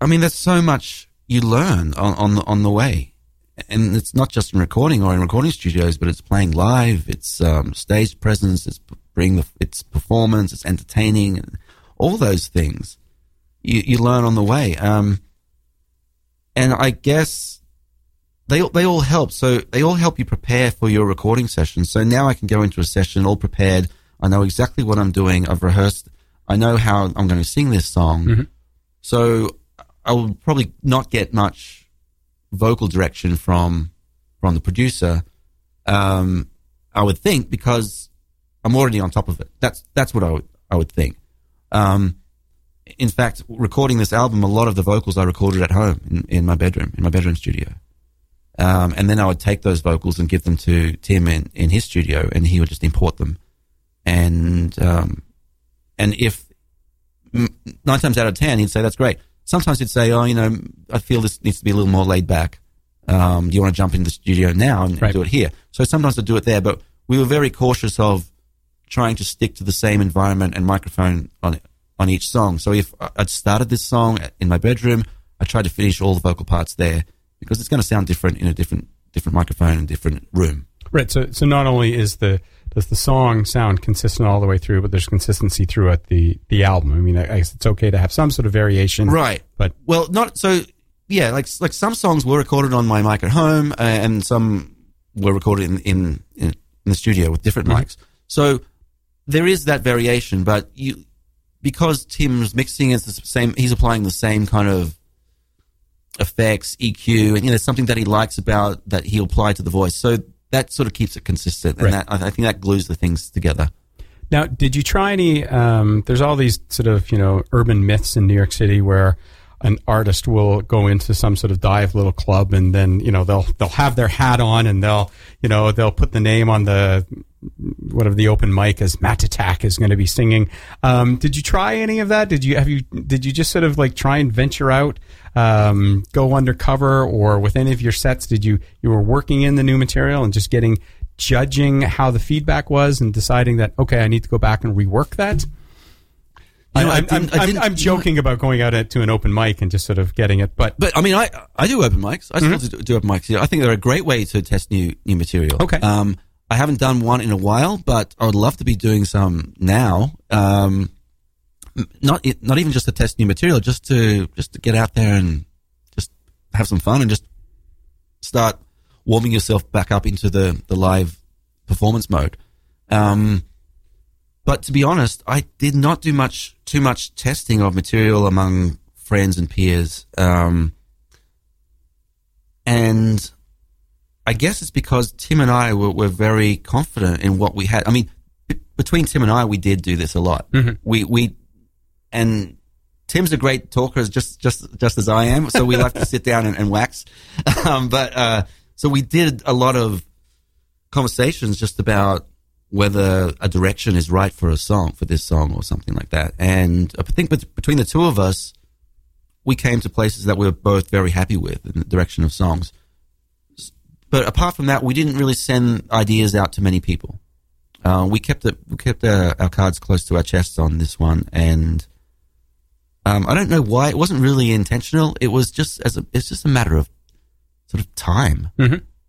I 0.00 0.06
mean, 0.06 0.20
there's 0.20 0.34
so 0.34 0.62
much 0.62 1.08
you 1.26 1.40
learn 1.40 1.94
on 1.94 2.14
on 2.14 2.34
the, 2.36 2.44
on 2.44 2.62
the 2.62 2.70
way, 2.70 3.14
and 3.68 3.96
it's 3.96 4.14
not 4.14 4.30
just 4.30 4.52
in 4.52 4.60
recording 4.60 5.02
or 5.02 5.14
in 5.14 5.20
recording 5.20 5.50
studios, 5.50 5.98
but 5.98 6.08
it's 6.08 6.20
playing 6.20 6.52
live, 6.52 7.08
it's 7.08 7.40
um, 7.40 7.74
stage 7.74 8.20
presence, 8.20 8.66
it's 8.66 8.80
bring 9.18 9.34
the 9.34 9.44
it's 9.58 9.82
performance, 9.82 10.52
it's 10.52 10.64
entertaining, 10.64 11.38
and 11.38 11.58
all 11.96 12.16
those 12.16 12.46
things 12.46 12.98
you 13.64 13.82
you 13.84 13.98
learn 13.98 14.22
on 14.22 14.36
the 14.36 14.44
way. 14.44 14.76
Um, 14.76 15.18
and 16.54 16.72
I 16.72 16.90
guess 16.90 17.60
they 18.46 18.60
they 18.72 18.86
all 18.86 19.00
help. 19.00 19.32
So 19.32 19.58
they 19.58 19.82
all 19.82 19.94
help 19.94 20.20
you 20.20 20.24
prepare 20.24 20.70
for 20.70 20.88
your 20.88 21.04
recording 21.04 21.48
session. 21.48 21.84
So 21.84 22.04
now 22.04 22.28
I 22.28 22.34
can 22.34 22.46
go 22.46 22.62
into 22.62 22.80
a 22.80 22.84
session 22.84 23.26
all 23.26 23.34
prepared. 23.36 23.88
I 24.20 24.28
know 24.28 24.42
exactly 24.42 24.84
what 24.84 24.98
I'm 24.98 25.10
doing. 25.10 25.48
I've 25.48 25.64
rehearsed. 25.64 26.08
I 26.46 26.54
know 26.54 26.76
how 26.76 27.06
I'm 27.16 27.26
going 27.26 27.42
to 27.42 27.52
sing 27.56 27.70
this 27.70 27.86
song. 27.86 28.28
So 29.00 29.58
I 30.04 30.12
will 30.12 30.34
probably 30.34 30.74
not 30.84 31.10
get 31.10 31.34
much 31.34 31.88
vocal 32.52 32.86
direction 32.86 33.34
from 33.34 33.90
from 34.40 34.54
the 34.54 34.60
producer. 34.60 35.24
Um, 35.86 36.50
I 36.94 37.02
would 37.02 37.18
think 37.18 37.50
because 37.50 38.10
I'm 38.64 38.74
already 38.76 39.00
on 39.00 39.10
top 39.10 39.28
of 39.28 39.40
it. 39.40 39.48
That's 39.60 39.84
that's 39.94 40.12
what 40.14 40.22
I 40.24 40.30
would 40.30 40.48
I 40.70 40.76
would 40.76 40.90
think. 40.90 41.16
Um, 41.72 42.16
in 42.98 43.08
fact, 43.08 43.42
recording 43.48 43.98
this 43.98 44.12
album, 44.12 44.42
a 44.42 44.46
lot 44.48 44.66
of 44.68 44.74
the 44.74 44.82
vocals 44.82 45.18
I 45.18 45.24
recorded 45.24 45.60
at 45.62 45.70
home 45.70 46.00
in, 46.10 46.24
in 46.28 46.46
my 46.46 46.54
bedroom, 46.54 46.92
in 46.96 47.04
my 47.04 47.10
bedroom 47.10 47.36
studio. 47.36 47.68
Um, 48.58 48.92
and 48.96 49.08
then 49.08 49.20
I 49.20 49.26
would 49.26 49.38
take 49.38 49.62
those 49.62 49.80
vocals 49.82 50.18
and 50.18 50.28
give 50.28 50.42
them 50.42 50.56
to 50.58 50.94
Tim 50.94 51.28
in, 51.28 51.50
in 51.54 51.70
his 51.70 51.84
studio, 51.84 52.28
and 52.32 52.46
he 52.46 52.58
would 52.58 52.68
just 52.68 52.82
import 52.82 53.18
them. 53.18 53.38
And 54.04 54.76
um, 54.82 55.22
and 55.98 56.14
if 56.18 56.46
nine 57.32 58.00
times 58.00 58.18
out 58.18 58.26
of 58.26 58.34
ten, 58.34 58.58
he'd 58.58 58.70
say 58.70 58.82
that's 58.82 58.96
great. 58.96 59.18
Sometimes 59.44 59.78
he'd 59.78 59.90
say, 59.90 60.10
"Oh, 60.10 60.24
you 60.24 60.34
know, 60.34 60.58
I 60.92 60.98
feel 60.98 61.20
this 61.20 61.42
needs 61.44 61.58
to 61.58 61.64
be 61.64 61.70
a 61.70 61.74
little 61.74 61.90
more 61.90 62.04
laid 62.04 62.26
back. 62.26 62.58
Um, 63.06 63.48
do 63.48 63.54
you 63.54 63.62
want 63.62 63.74
to 63.74 63.76
jump 63.76 63.94
in 63.94 64.02
the 64.04 64.10
studio 64.10 64.52
now 64.52 64.84
and, 64.84 65.00
Right. 65.00 65.12
do 65.12 65.22
it 65.22 65.28
here?" 65.28 65.50
So 65.70 65.84
sometimes 65.84 66.18
I'd 66.18 66.24
do 66.24 66.36
it 66.36 66.44
there, 66.44 66.60
but 66.60 66.80
we 67.06 67.18
were 67.18 67.24
very 67.26 67.50
cautious 67.50 68.00
of 68.00 68.30
trying 68.88 69.16
to 69.16 69.24
stick 69.24 69.54
to 69.56 69.64
the 69.64 69.72
same 69.72 70.00
environment 70.00 70.54
and 70.56 70.66
microphone 70.66 71.30
on 71.42 71.60
on 71.98 72.08
each 72.08 72.28
song. 72.28 72.58
So 72.58 72.72
if 72.72 72.94
I'd 73.16 73.30
started 73.30 73.68
this 73.68 73.82
song 73.82 74.18
in 74.40 74.48
my 74.48 74.58
bedroom, 74.58 75.02
I 75.40 75.44
tried 75.44 75.64
to 75.64 75.70
finish 75.70 76.00
all 76.00 76.14
the 76.14 76.20
vocal 76.20 76.44
parts 76.44 76.74
there 76.74 77.04
because 77.40 77.60
it's 77.60 77.68
going 77.68 77.80
to 77.80 77.86
sound 77.86 78.06
different 78.06 78.38
in 78.38 78.46
a 78.46 78.54
different 78.54 78.88
different 79.12 79.34
microphone 79.34 79.78
and 79.78 79.88
different 79.88 80.28
room. 80.32 80.66
Right. 80.92 81.10
So 81.10 81.30
so 81.30 81.46
not 81.46 81.66
only 81.66 81.94
is 81.94 82.16
the 82.16 82.40
does 82.70 82.86
the 82.86 82.96
song 82.96 83.44
sound 83.44 83.82
consistent 83.82 84.28
all 84.28 84.40
the 84.40 84.46
way 84.46 84.58
through, 84.58 84.82
but 84.82 84.90
there's 84.90 85.06
consistency 85.06 85.64
throughout 85.64 86.04
the 86.04 86.38
the 86.48 86.64
album. 86.64 86.92
I 86.92 86.96
mean, 86.96 87.16
I 87.16 87.38
guess 87.38 87.54
it's 87.54 87.66
okay 87.66 87.90
to 87.90 87.98
have 87.98 88.12
some 88.12 88.30
sort 88.30 88.46
of 88.46 88.52
variation, 88.52 89.10
Right. 89.10 89.42
But 89.56 89.72
Well, 89.86 90.08
not 90.10 90.38
so. 90.38 90.60
Yeah, 91.10 91.30
like 91.30 91.48
like 91.60 91.72
some 91.72 91.94
songs 91.94 92.26
were 92.26 92.36
recorded 92.36 92.74
on 92.74 92.86
my 92.86 93.00
mic 93.00 93.24
at 93.24 93.30
home, 93.30 93.72
uh, 93.72 93.76
and 93.78 94.22
some 94.24 94.76
were 95.14 95.32
recorded 95.32 95.64
in 95.64 95.78
in, 95.78 96.22
in, 96.36 96.48
in 96.48 96.54
the 96.84 96.94
studio 96.94 97.30
with 97.30 97.42
different 97.42 97.68
mics. 97.68 97.96
So 98.26 98.60
there 99.28 99.46
is 99.46 99.66
that 99.66 99.82
variation, 99.82 100.42
but 100.42 100.68
you 100.74 101.04
because 101.62 102.04
Tim's 102.04 102.54
mixing 102.54 102.90
is 102.90 103.04
the 103.04 103.12
same. 103.12 103.54
He's 103.56 103.70
applying 103.72 104.02
the 104.02 104.10
same 104.10 104.46
kind 104.46 104.68
of 104.68 104.98
effects, 106.18 106.74
EQ, 106.76 107.36
and 107.36 107.44
you 107.44 107.50
know 107.50 107.56
something 107.56 107.86
that 107.86 107.96
he 107.96 108.04
likes 108.04 108.38
about 108.38 108.86
that 108.88 109.04
he 109.04 109.18
applied 109.18 109.56
to 109.56 109.62
the 109.62 109.70
voice. 109.70 109.94
So 109.94 110.18
that 110.50 110.72
sort 110.72 110.86
of 110.86 110.94
keeps 110.94 111.16
it 111.16 111.24
consistent, 111.24 111.76
and 111.76 111.84
Right. 111.84 111.92
that 111.92 112.06
I 112.08 112.26
I 112.26 112.30
think 112.30 112.46
that 112.46 112.60
glues 112.60 112.88
the 112.88 112.94
things 112.94 113.30
together. 113.30 113.68
Now, 114.30 114.46
did 114.46 114.76
you 114.76 114.82
try 114.82 115.12
any? 115.12 115.46
Um, 115.46 116.02
there's 116.06 116.20
all 116.20 116.36
these 116.36 116.58
sort 116.68 116.86
of 116.86 117.12
you 117.12 117.18
know 117.18 117.42
urban 117.52 117.86
myths 117.86 118.16
in 118.16 118.26
New 118.26 118.34
York 118.34 118.52
City 118.52 118.80
where 118.80 119.16
an 119.60 119.78
artist 119.88 120.28
will 120.28 120.60
go 120.62 120.86
into 120.86 121.12
some 121.14 121.34
sort 121.34 121.50
of 121.50 121.60
dive 121.60 121.94
little 121.94 122.12
club 122.12 122.54
and 122.54 122.72
then 122.74 123.00
you 123.00 123.10
know 123.10 123.24
they'll 123.24 123.46
they'll 123.58 123.68
have 123.68 123.96
their 123.96 124.06
hat 124.08 124.40
on 124.40 124.66
and 124.66 124.82
they'll 124.84 125.10
you 125.42 125.48
know 125.48 125.72
they'll 125.72 125.90
put 125.90 126.12
the 126.12 126.20
name 126.20 126.48
on 126.48 126.62
the 126.64 127.04
whatever 127.90 128.14
the 128.14 128.28
open 128.28 128.52
mic 128.52 128.80
is 128.82 129.00
Matt 129.00 129.22
Attack 129.22 129.64
is 129.64 129.78
going 129.78 129.90
to 129.90 129.96
be 129.96 130.06
singing. 130.06 130.50
Um, 130.82 131.16
did 131.16 131.36
you 131.36 131.42
try 131.42 131.76
any 131.76 132.00
of 132.00 132.08
that? 132.08 132.28
Did 132.28 132.44
you 132.44 132.56
have 132.56 132.68
you 132.68 132.80
did 132.82 133.24
you 133.24 133.32
just 133.32 133.50
sort 133.50 133.64
of 133.64 133.78
like 133.78 133.94
try 133.94 134.18
and 134.18 134.32
venture 134.32 134.70
out, 134.70 134.98
um, 135.36 136.02
go 136.12 136.34
undercover, 136.34 137.04
or 137.04 137.38
with 137.38 137.56
any 137.56 137.72
of 137.72 137.80
your 137.80 137.92
sets? 137.92 138.26
Did 138.26 138.44
you 138.44 138.58
you 138.82 138.90
were 138.90 139.02
working 139.02 139.42
in 139.42 139.54
the 139.54 139.62
new 139.62 139.78
material 139.78 140.24
and 140.24 140.32
just 140.32 140.50
getting 140.50 140.78
judging 141.16 141.82
how 141.82 142.10
the 142.10 142.18
feedback 142.20 142.70
was 142.70 143.00
and 143.00 143.12
deciding 143.14 143.56
that 143.58 143.72
okay, 143.78 144.00
I 144.00 144.08
need 144.08 144.22
to 144.24 144.28
go 144.28 144.38
back 144.38 144.64
and 144.64 144.76
rework 144.76 145.16
that? 145.16 145.44
You 146.76 146.84
know, 146.84 146.90
I 146.90 146.96
I'm, 146.98 147.06
I'm, 147.10 147.22
I'm, 147.32 147.46
didn't- 147.46 147.58
I'm 147.58 147.74
joking 147.74 148.18
about 148.18 148.38
going 148.38 148.60
out 148.62 148.90
to 148.90 149.02
an 149.02 149.10
open 149.10 149.32
mic 149.34 149.62
and 149.62 149.70
just 149.70 149.84
sort 149.86 149.98
of 149.98 150.14
getting 150.14 150.40
it, 150.40 150.54
but 150.54 150.74
But 150.78 150.96
I 150.96 151.00
mean, 151.00 151.14
I 151.14 151.30
I 151.56 151.66
do 151.66 151.82
open 151.82 151.98
mics. 152.00 152.30
I 152.32 152.38
still 152.38 152.78
do, 152.78 152.82
do 152.84 152.96
open 152.96 153.08
mics. 153.08 153.34
I 153.36 153.46
think 153.46 153.62
they're 153.62 153.72
a 153.72 153.76
great 153.76 154.04
way 154.04 154.24
to 154.26 154.42
test 154.42 154.70
new 154.70 154.94
new 155.04 155.16
material. 155.16 155.60
Okay. 155.62 155.78
Um, 155.80 156.16
I 156.50 156.54
haven't 156.54 156.80
done 156.80 157.00
one 157.00 157.20
in 157.20 157.30
a 157.30 157.36
while, 157.36 157.76
but 157.78 158.14
I 158.18 158.26
would 158.26 158.34
love 158.34 158.56
to 158.58 158.64
be 158.64 158.74
doing 158.74 159.04
some 159.04 159.54
now. 159.58 160.12
Um, 160.30 160.90
not 162.00 162.26
not 162.40 162.58
even 162.58 162.72
just 162.72 162.86
to 162.86 162.92
test 162.92 163.18
new 163.18 163.26
material, 163.26 163.60
just 163.60 163.86
to 163.86 164.26
just 164.28 164.52
to 164.54 164.60
get 164.60 164.74
out 164.74 164.94
there 164.94 165.14
and 165.14 165.44
just 165.94 166.10
have 166.54 166.66
some 166.66 166.80
fun 166.80 167.02
and 167.02 167.10
just 167.10 167.24
start 168.20 168.58
warming 169.04 169.32
yourself 169.32 169.70
back 169.70 169.92
up 169.92 170.06
into 170.06 170.30
the 170.30 170.60
the 170.68 170.76
live 170.76 171.18
performance 171.66 172.08
mode. 172.08 172.36
Um, 172.90 173.44
but 174.44 174.62
to 174.62 174.72
be 174.72 174.82
honest, 174.82 175.22
I 175.26 175.44
did 175.58 175.74
not 175.74 176.00
do 176.00 176.12
much 176.12 176.56
too 176.64 176.80
much 176.80 177.14
testing 177.14 177.60
of 177.60 177.74
material 177.74 178.26
among 178.26 178.78
friends 178.94 179.36
and 179.38 179.48
peers. 179.48 180.06
Um, 180.16 180.72
and 182.64 183.30
I 184.28 184.34
guess 184.34 184.60
it's 184.60 184.70
because 184.70 185.12
Tim 185.12 185.40
and 185.40 185.50
I 185.50 185.72
were, 185.72 185.90
were 185.90 186.08
very 186.08 186.58
confident 186.58 187.22
in 187.22 187.38
what 187.38 187.54
we 187.54 187.64
had. 187.64 187.88
I 187.88 187.90
mean, 187.90 188.10
b- 188.46 188.60
between 188.76 189.06
Tim 189.06 189.22
and 189.22 189.32
I, 189.32 189.46
we 189.46 189.56
did 189.56 189.80
do 189.80 189.96
this 189.96 190.14
a 190.14 190.20
lot. 190.20 190.48
We 190.82 191.02
we 191.04 191.34
and 192.12 192.58
Tim's 193.06 193.32
a 193.32 193.38
great 193.38 193.70
talker, 193.70 194.04
just 194.04 194.38
just 194.38 194.66
just 194.78 194.98
as 194.98 195.08
I 195.08 195.24
am. 195.24 195.48
So 195.48 195.64
we 195.64 195.78
like 195.78 195.94
to 195.94 196.04
sit 196.04 196.24
down 196.24 196.44
and, 196.44 196.58
and 196.58 196.70
wax. 196.70 197.06
Um, 197.64 197.88
but 197.88 198.14
uh, 198.14 198.42
so 198.76 198.90
we 198.90 199.00
did 199.00 199.42
a 199.46 199.54
lot 199.54 199.76
of 199.76 200.04
conversations 200.90 201.56
just 201.56 201.80
about 201.80 202.26
whether 202.68 203.32
a 203.40 203.48
direction 203.48 203.96
is 203.96 204.10
right 204.10 204.32
for 204.32 204.50
a 204.50 204.58
song 204.58 204.92
for 204.92 205.06
this 205.06 205.24
song 205.24 205.54
or 205.54 205.62
something 205.62 205.94
like 205.94 206.10
that. 206.10 206.34
And 206.38 206.94
I 206.98 207.02
think 207.02 207.30
between 207.54 207.78
the 207.78 207.84
two 207.84 208.04
of 208.04 208.18
us, 208.18 208.52
we 209.46 209.56
came 209.56 209.80
to 209.80 209.88
places 209.88 210.26
that 210.26 210.36
we 210.36 210.44
were 210.44 210.52
both 210.52 210.90
very 210.90 211.12
happy 211.12 211.38
with 211.38 211.64
in 211.64 211.80
the 211.80 211.86
direction 211.86 212.24
of 212.24 212.32
songs. 212.32 212.74
But 214.10 214.26
apart 214.26 214.56
from 214.56 214.66
that, 214.66 214.82
we 214.82 214.94
didn't 214.94 215.16
really 215.16 215.34
send 215.34 215.84
ideas 215.90 216.34
out 216.34 216.52
to 216.54 216.62
many 216.62 216.80
people. 216.80 217.20
Uh, 217.84 218.06
we 218.10 218.18
kept 218.20 218.44
it, 218.44 218.56
we 218.68 218.76
kept 218.76 219.04
uh, 219.04 219.34
our 219.38 219.48
cards 219.48 219.78
close 219.78 220.04
to 220.06 220.16
our 220.16 220.22
chests 220.22 220.58
on 220.58 220.78
this 220.78 220.98
one, 220.98 221.28
and 221.32 221.86
um, 223.06 223.26
I 223.28 223.34
don't 223.34 223.48
know 223.48 223.62
why 223.62 223.88
it 223.88 223.96
wasn't 223.98 224.20
really 224.20 224.50
intentional. 224.50 225.14
It 225.20 225.28
was 225.28 225.50
just 225.50 225.80
as 225.82 225.96
a, 225.96 226.04
it's 226.12 226.28
just 226.28 226.44
a 226.44 226.48
matter 226.48 226.76
of 226.76 226.90
sort 227.66 227.80
of 227.82 227.94
time. 227.94 228.50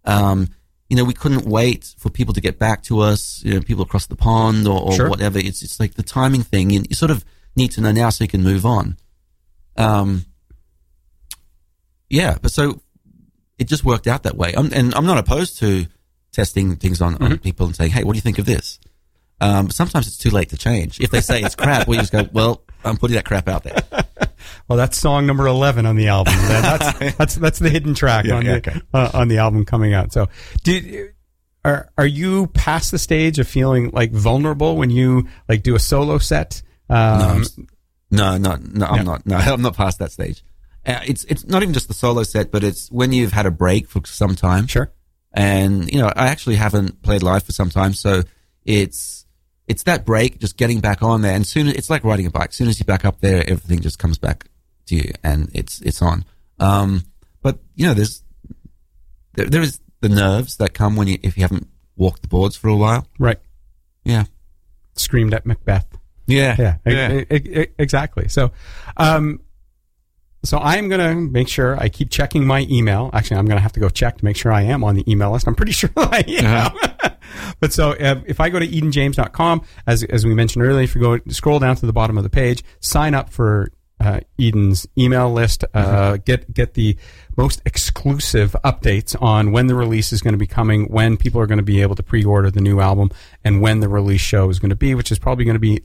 Um, 0.05 0.49
you 0.89 0.95
know, 0.97 1.03
we 1.03 1.13
couldn't 1.13 1.45
wait 1.45 1.93
for 1.97 2.09
people 2.09 2.33
to 2.33 2.41
get 2.41 2.57
back 2.59 2.83
to 2.83 2.99
us. 2.99 3.41
You 3.43 3.55
know, 3.55 3.61
people 3.61 3.83
across 3.83 4.07
the 4.07 4.15
pond 4.15 4.67
or, 4.67 4.79
or 4.81 4.93
Sure. 4.93 5.09
whatever. 5.09 5.39
It's 5.39 5.61
it's 5.63 5.79
like 5.79 5.95
the 5.95 6.03
timing 6.03 6.43
thing. 6.43 6.69
You, 6.69 6.83
you 6.89 6.95
sort 6.95 7.11
of 7.11 7.23
need 7.55 7.69
to 7.71 7.81
know 7.81 7.91
now 7.91 8.09
so 8.09 8.23
you 8.23 8.27
can 8.27 8.43
move 8.43 8.65
on. 8.65 8.97
Um, 9.77 10.25
yeah, 12.09 12.37
but 12.41 12.51
so 12.51 12.81
it 13.59 13.67
just 13.67 13.83
worked 13.85 14.07
out 14.07 14.23
that 14.23 14.35
way. 14.35 14.53
I'm, 14.57 14.71
and 14.73 14.95
I'm 14.95 15.05
not 15.05 15.17
opposed 15.19 15.59
to 15.59 15.85
testing 16.31 16.75
things 16.77 17.01
on, 17.01 17.15
on 17.21 17.37
people 17.37 17.65
and 17.67 17.75
saying, 17.75 17.91
"Hey, 17.91 18.03
what 18.03 18.13
do 18.13 18.17
you 18.17 18.21
think 18.21 18.39
of 18.39 18.45
this?" 18.45 18.79
Um, 19.41 19.69
sometimes 19.69 20.07
it's 20.07 20.17
too 20.17 20.31
late 20.31 20.49
to 20.49 20.57
change. 20.57 20.99
If 20.99 21.11
they 21.11 21.21
say 21.21 21.41
it's 21.41 21.55
crap, 21.55 21.87
we 21.87 21.97
just 21.97 22.11
go, 22.11 22.27
"Well, 22.33 22.61
I'm 22.83 22.97
putting 22.97 23.15
that 23.15 23.25
crap 23.25 23.47
out 23.47 23.63
there." 23.63 23.75
Well, 24.67 24.77
that's 24.77 24.97
song 24.97 25.25
number 25.25 25.45
eleven 25.47 25.85
on 25.85 25.95
the 25.95 26.07
album. 26.07 26.33
That- 26.37 26.79
That's 26.79 27.15
that's 27.17 27.35
that's 27.35 27.59
the 27.59 27.69
hidden 27.69 27.93
track 27.93 28.25
Yeah, 28.25 28.35
on 28.35 28.45
yeah, 28.45 28.51
the 28.59 28.69
okay. 28.71 28.81
uh, 28.93 29.09
on 29.13 29.27
the 29.27 29.39
album 29.39 29.65
coming 29.65 29.93
out. 29.93 30.13
So, 30.13 30.27
did 30.63 31.13
are 31.65 31.89
are 31.97 32.05
you 32.05 32.47
past 32.47 32.91
the 32.91 32.97
stage 32.99 33.37
of 33.39 33.47
feeling 33.47 33.89
like 33.91 34.11
vulnerable 34.11 34.77
when 34.77 34.89
you 34.91 35.27
like 35.47 35.61
do 35.63 35.75
a 35.75 35.79
solo 35.79 36.17
set? 36.19 36.61
Um, 36.89 37.43
No, 38.11 38.37
no, 38.37 38.55
no, 38.61 38.85
I'm 38.85 38.95
Yeah. 38.97 39.03
not. 39.03 39.25
No, 39.25 39.37
I'm 39.37 39.61
not 39.61 39.75
past 39.75 39.99
that 39.99 40.11
stage. 40.11 40.43
Uh, 40.89 41.01
it's 41.05 41.23
it's 41.25 41.45
not 41.45 41.61
even 41.61 41.73
just 41.73 41.87
the 41.87 41.93
solo 41.93 42.23
set, 42.23 42.51
but 42.51 42.63
it's 42.63 42.91
when 42.91 43.13
you've 43.13 43.31
had 43.33 43.45
a 43.45 43.51
break 43.51 43.87
for 43.87 44.01
some 44.05 44.35
time. 44.35 44.65
Sure. 44.67 44.91
And 45.31 45.91
you 45.91 45.99
know, 45.99 46.07
I 46.15 46.27
actually 46.27 46.55
haven't 46.55 47.01
played 47.03 47.21
live 47.21 47.43
for 47.43 47.51
some 47.51 47.69
time, 47.69 47.93
so 47.93 48.23
it's 48.65 49.25
it's 49.67 49.83
that 49.83 50.03
break, 50.05 50.39
just 50.39 50.57
getting 50.57 50.79
back 50.79 51.03
on 51.03 51.21
there, 51.21 51.35
and 51.35 51.45
soon 51.45 51.67
it's 51.67 51.89
like 51.89 52.03
riding 52.03 52.25
a 52.25 52.31
bike. 52.31 52.49
As 52.49 52.55
soon 52.55 52.67
as 52.69 52.79
you're 52.79 52.85
back 52.85 53.05
up 53.05 53.21
there, 53.21 53.43
everything 53.47 53.81
just 53.81 53.99
comes 53.99 54.17
back 54.17 54.45
to 54.87 54.95
you, 54.95 55.11
and 55.23 55.49
it's 55.53 55.79
it's 55.81 56.01
on. 56.01 56.25
Um, 56.59 57.03
but 57.43 57.59
you 57.75 57.85
know, 57.85 57.93
there's 57.93 58.23
there, 59.35 59.45
there 59.45 59.61
is 59.61 59.79
the 60.01 60.09
nerves 60.09 60.57
that 60.57 60.73
come 60.73 60.95
when 60.95 61.07
you 61.07 61.19
if 61.21 61.37
you 61.37 61.43
haven't 61.43 61.67
walked 61.95 62.23
the 62.23 62.27
boards 62.27 62.55
for 62.55 62.67
a 62.69 62.75
while. 62.75 63.05
Right. 63.19 63.39
Yeah, 64.03 64.23
Screamed 64.95 65.33
at 65.35 65.45
Macbeth. 65.45 65.85
yeah, 66.25 66.77
Yeah, 66.85 67.11
e- 67.31 67.35
e- 67.35 67.67
exactly. 67.77 68.27
So, 68.29 68.51
um, 68.97 69.41
so 70.43 70.57
I'm 70.57 70.87
going 70.87 71.01
to 71.01 71.31
make 71.31 71.47
sure 71.47 71.77
I 71.77 71.89
keep 71.89 72.09
checking 72.09 72.45
my 72.45 72.65
email. 72.69 73.09
Actually, 73.13 73.37
I'm 73.37 73.45
going 73.45 73.57
to 73.57 73.61
have 73.61 73.73
to 73.73 73.79
go 73.79 73.89
check 73.89 74.17
to 74.17 74.25
make 74.25 74.37
sure 74.37 74.51
I 74.51 74.61
am 74.61 74.83
on 74.83 74.95
the 74.95 75.09
email 75.09 75.31
list. 75.31 75.47
I'm 75.47 75.55
pretty 75.55 75.71
sure 75.73 75.89
I 75.97 76.23
am. 76.27 77.11
but 77.59 77.73
so 77.73 77.91
uh, 77.91 78.21
if 78.25 78.39
I 78.39 78.49
go 78.49 78.59
to 78.59 78.67
edenjames.com, 78.67 79.61
as, 79.85 80.03
as 80.03 80.25
we 80.25 80.33
mentioned 80.33 80.63
earlier, 80.63 80.83
if 80.83 80.95
you 80.95 81.01
go 81.01 81.19
scroll 81.29 81.59
down 81.59 81.75
to 81.77 81.85
the 81.85 81.93
bottom 81.93 82.17
of 82.17 82.23
the 82.23 82.29
page, 82.29 82.63
sign 82.79 83.13
up 83.13 83.29
for 83.29 83.71
uh, 83.99 84.21
Eden's 84.39 84.87
email 84.97 85.29
list, 85.31 85.65
uh, 85.73 86.17
get, 86.17 86.53
get 86.53 86.73
the 86.73 86.97
most 87.35 87.61
exclusive 87.65 88.55
updates 88.63 89.21
on 89.21 89.51
when 89.51 89.67
the 89.67 89.75
release 89.75 90.13
is 90.13 90.21
going 90.21 90.33
to 90.33 90.37
be 90.37 90.47
coming, 90.47 90.85
when 90.85 91.17
people 91.17 91.41
are 91.41 91.47
going 91.47 91.57
to 91.57 91.63
be 91.63 91.81
able 91.81 91.95
to 91.95 92.03
pre-order 92.03 92.49
the 92.49 92.61
new 92.61 92.79
album, 92.79 93.09
and 93.43 93.61
when 93.61 93.81
the 93.81 93.89
release 93.89 94.21
show 94.21 94.49
is 94.49 94.57
going 94.57 94.69
to 94.69 94.75
be, 94.75 94.95
which 94.95 95.11
is 95.11 95.19
probably 95.19 95.43
going 95.43 95.55
to 95.55 95.59
be 95.59 95.81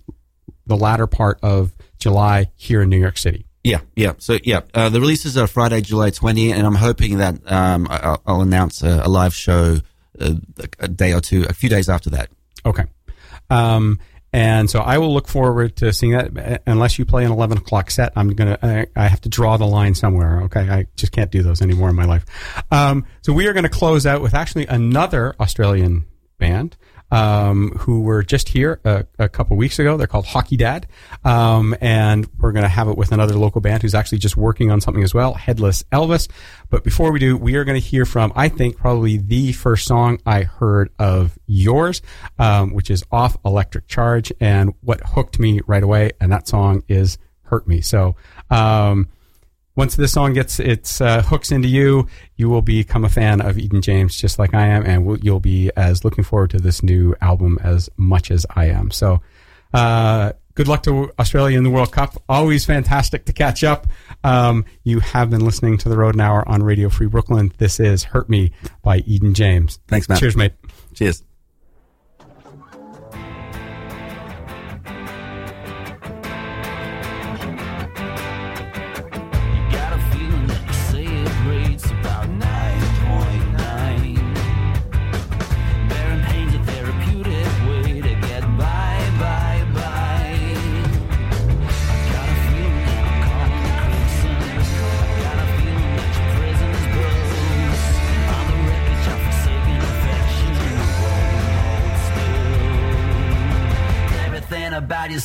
the 0.66 0.76
latter 0.76 1.08
part 1.08 1.40
of 1.42 1.76
July 1.98 2.50
here 2.54 2.82
in 2.82 2.88
New 2.88 3.00
York 3.00 3.18
City. 3.18 3.46
Yeah, 3.64 3.80
yeah. 3.96 4.12
So 4.18 4.38
yeah, 4.44 4.60
uh, 4.74 4.90
the 4.90 5.00
releases 5.00 5.38
are 5.38 5.46
Friday, 5.46 5.80
July 5.80 6.10
20, 6.10 6.52
and 6.52 6.66
I'm 6.66 6.74
hoping 6.74 7.16
that 7.18 7.36
um, 7.50 7.88
I- 7.90 7.98
I'll, 8.00 8.22
I'll 8.26 8.40
announce 8.42 8.82
a, 8.82 9.00
a 9.04 9.08
live 9.08 9.34
show 9.34 9.78
uh, 10.20 10.34
a 10.78 10.86
day 10.88 11.14
or 11.14 11.20
two, 11.20 11.46
a 11.48 11.54
few 11.54 11.70
days 11.70 11.88
after 11.88 12.10
that. 12.10 12.28
Okay. 12.66 12.84
Um, 13.50 13.98
and 14.34 14.68
so 14.68 14.80
I 14.80 14.98
will 14.98 15.14
look 15.14 15.28
forward 15.28 15.76
to 15.76 15.92
seeing 15.92 16.12
that. 16.12 16.36
Uh, 16.36 16.58
Unless 16.66 16.98
you 16.98 17.04
play 17.06 17.24
an 17.24 17.30
11 17.32 17.58
o'clock 17.58 17.90
set, 17.90 18.12
I'm 18.16 18.34
I 18.38 18.86
I 18.96 19.06
have 19.08 19.20
to 19.22 19.28
draw 19.28 19.56
the 19.56 19.66
line 19.66 19.94
somewhere. 19.94 20.42
Okay. 20.42 20.68
I 20.68 20.86
just 20.96 21.12
can't 21.12 21.30
do 21.30 21.42
those 21.42 21.62
anymore 21.62 21.88
in 21.88 21.96
my 21.96 22.04
life. 22.04 22.24
Um, 22.70 23.06
so 23.22 23.32
we 23.32 23.46
are 23.46 23.52
going 23.54 23.62
to 23.64 23.68
close 23.70 24.04
out 24.06 24.20
with 24.22 24.34
actually 24.34 24.66
another 24.66 25.34
Australian 25.40 26.04
band. 26.38 26.76
Um, 27.10 27.70
who 27.78 28.00
were 28.00 28.24
just 28.24 28.48
here 28.48 28.80
a, 28.84 29.06
a 29.20 29.28
couple 29.28 29.56
weeks 29.56 29.78
ago. 29.78 29.96
They're 29.96 30.08
called 30.08 30.26
Hockey 30.26 30.56
Dad. 30.56 30.88
Um, 31.24 31.76
and 31.80 32.26
we're 32.38 32.50
going 32.50 32.64
to 32.64 32.68
have 32.68 32.88
it 32.88 32.96
with 32.96 33.12
another 33.12 33.34
local 33.34 33.60
band 33.60 33.82
who's 33.82 33.94
actually 33.94 34.18
just 34.18 34.36
working 34.36 34.72
on 34.72 34.80
something 34.80 35.04
as 35.04 35.14
well, 35.14 35.34
Headless 35.34 35.84
Elvis. 35.92 36.28
But 36.70 36.82
before 36.82 37.12
we 37.12 37.20
do, 37.20 37.36
we 37.36 37.54
are 37.54 37.62
going 37.62 37.80
to 37.80 37.86
hear 37.86 38.04
from, 38.04 38.32
I 38.34 38.48
think, 38.48 38.78
probably 38.78 39.18
the 39.18 39.52
first 39.52 39.86
song 39.86 40.18
I 40.26 40.42
heard 40.42 40.90
of 40.98 41.38
yours, 41.46 42.02
um, 42.40 42.74
which 42.74 42.90
is 42.90 43.04
Off 43.12 43.36
Electric 43.44 43.86
Charge, 43.86 44.32
and 44.40 44.74
what 44.80 45.00
hooked 45.00 45.38
me 45.38 45.60
right 45.68 45.82
away. 45.84 46.12
And 46.20 46.32
that 46.32 46.48
song 46.48 46.82
is 46.88 47.18
Hurt 47.42 47.68
Me. 47.68 47.80
So, 47.80 48.16
um, 48.50 49.08
once 49.76 49.96
this 49.96 50.12
song 50.12 50.32
gets 50.34 50.60
its 50.60 51.00
uh, 51.00 51.22
hooks 51.22 51.50
into 51.50 51.68
you, 51.68 52.06
you 52.36 52.48
will 52.48 52.62
become 52.62 53.04
a 53.04 53.08
fan 53.08 53.40
of 53.40 53.58
Eden 53.58 53.82
James, 53.82 54.16
just 54.16 54.38
like 54.38 54.54
I 54.54 54.66
am, 54.68 54.84
and 54.84 55.04
we'll, 55.04 55.18
you'll 55.18 55.40
be 55.40 55.70
as 55.76 56.04
looking 56.04 56.24
forward 56.24 56.50
to 56.50 56.58
this 56.58 56.82
new 56.82 57.14
album 57.20 57.58
as 57.62 57.90
much 57.96 58.30
as 58.30 58.46
I 58.54 58.66
am. 58.66 58.90
So, 58.90 59.20
uh, 59.72 60.32
good 60.54 60.68
luck 60.68 60.84
to 60.84 61.10
Australia 61.18 61.58
in 61.58 61.64
the 61.64 61.70
World 61.70 61.90
Cup. 61.90 62.22
Always 62.28 62.64
fantastic 62.64 63.24
to 63.24 63.32
catch 63.32 63.64
up. 63.64 63.88
Um, 64.22 64.64
you 64.84 65.00
have 65.00 65.30
been 65.30 65.44
listening 65.44 65.78
to 65.78 65.88
the 65.88 65.96
Rodent 65.96 66.22
Hour 66.22 66.48
on 66.48 66.62
Radio 66.62 66.88
Free 66.88 67.08
Brooklyn. 67.08 67.52
This 67.58 67.80
is 67.80 68.04
"Hurt 68.04 68.28
Me" 68.28 68.52
by 68.82 68.98
Eden 68.98 69.34
James. 69.34 69.80
Thanks, 69.88 70.08
Matt. 70.08 70.20
Cheers, 70.20 70.36
mate. 70.36 70.52
Cheers. 70.94 71.24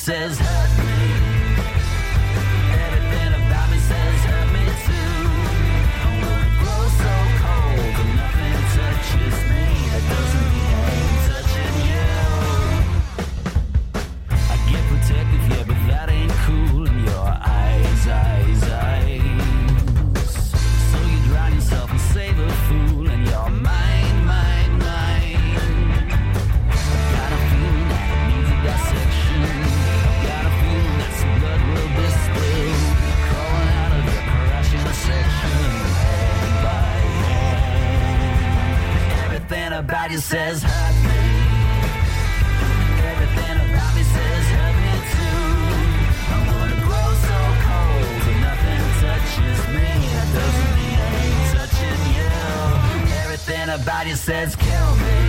Says 0.00 0.40
You 53.80 54.16
says 54.16 54.56
kill 54.56 54.96
me. 54.96 55.19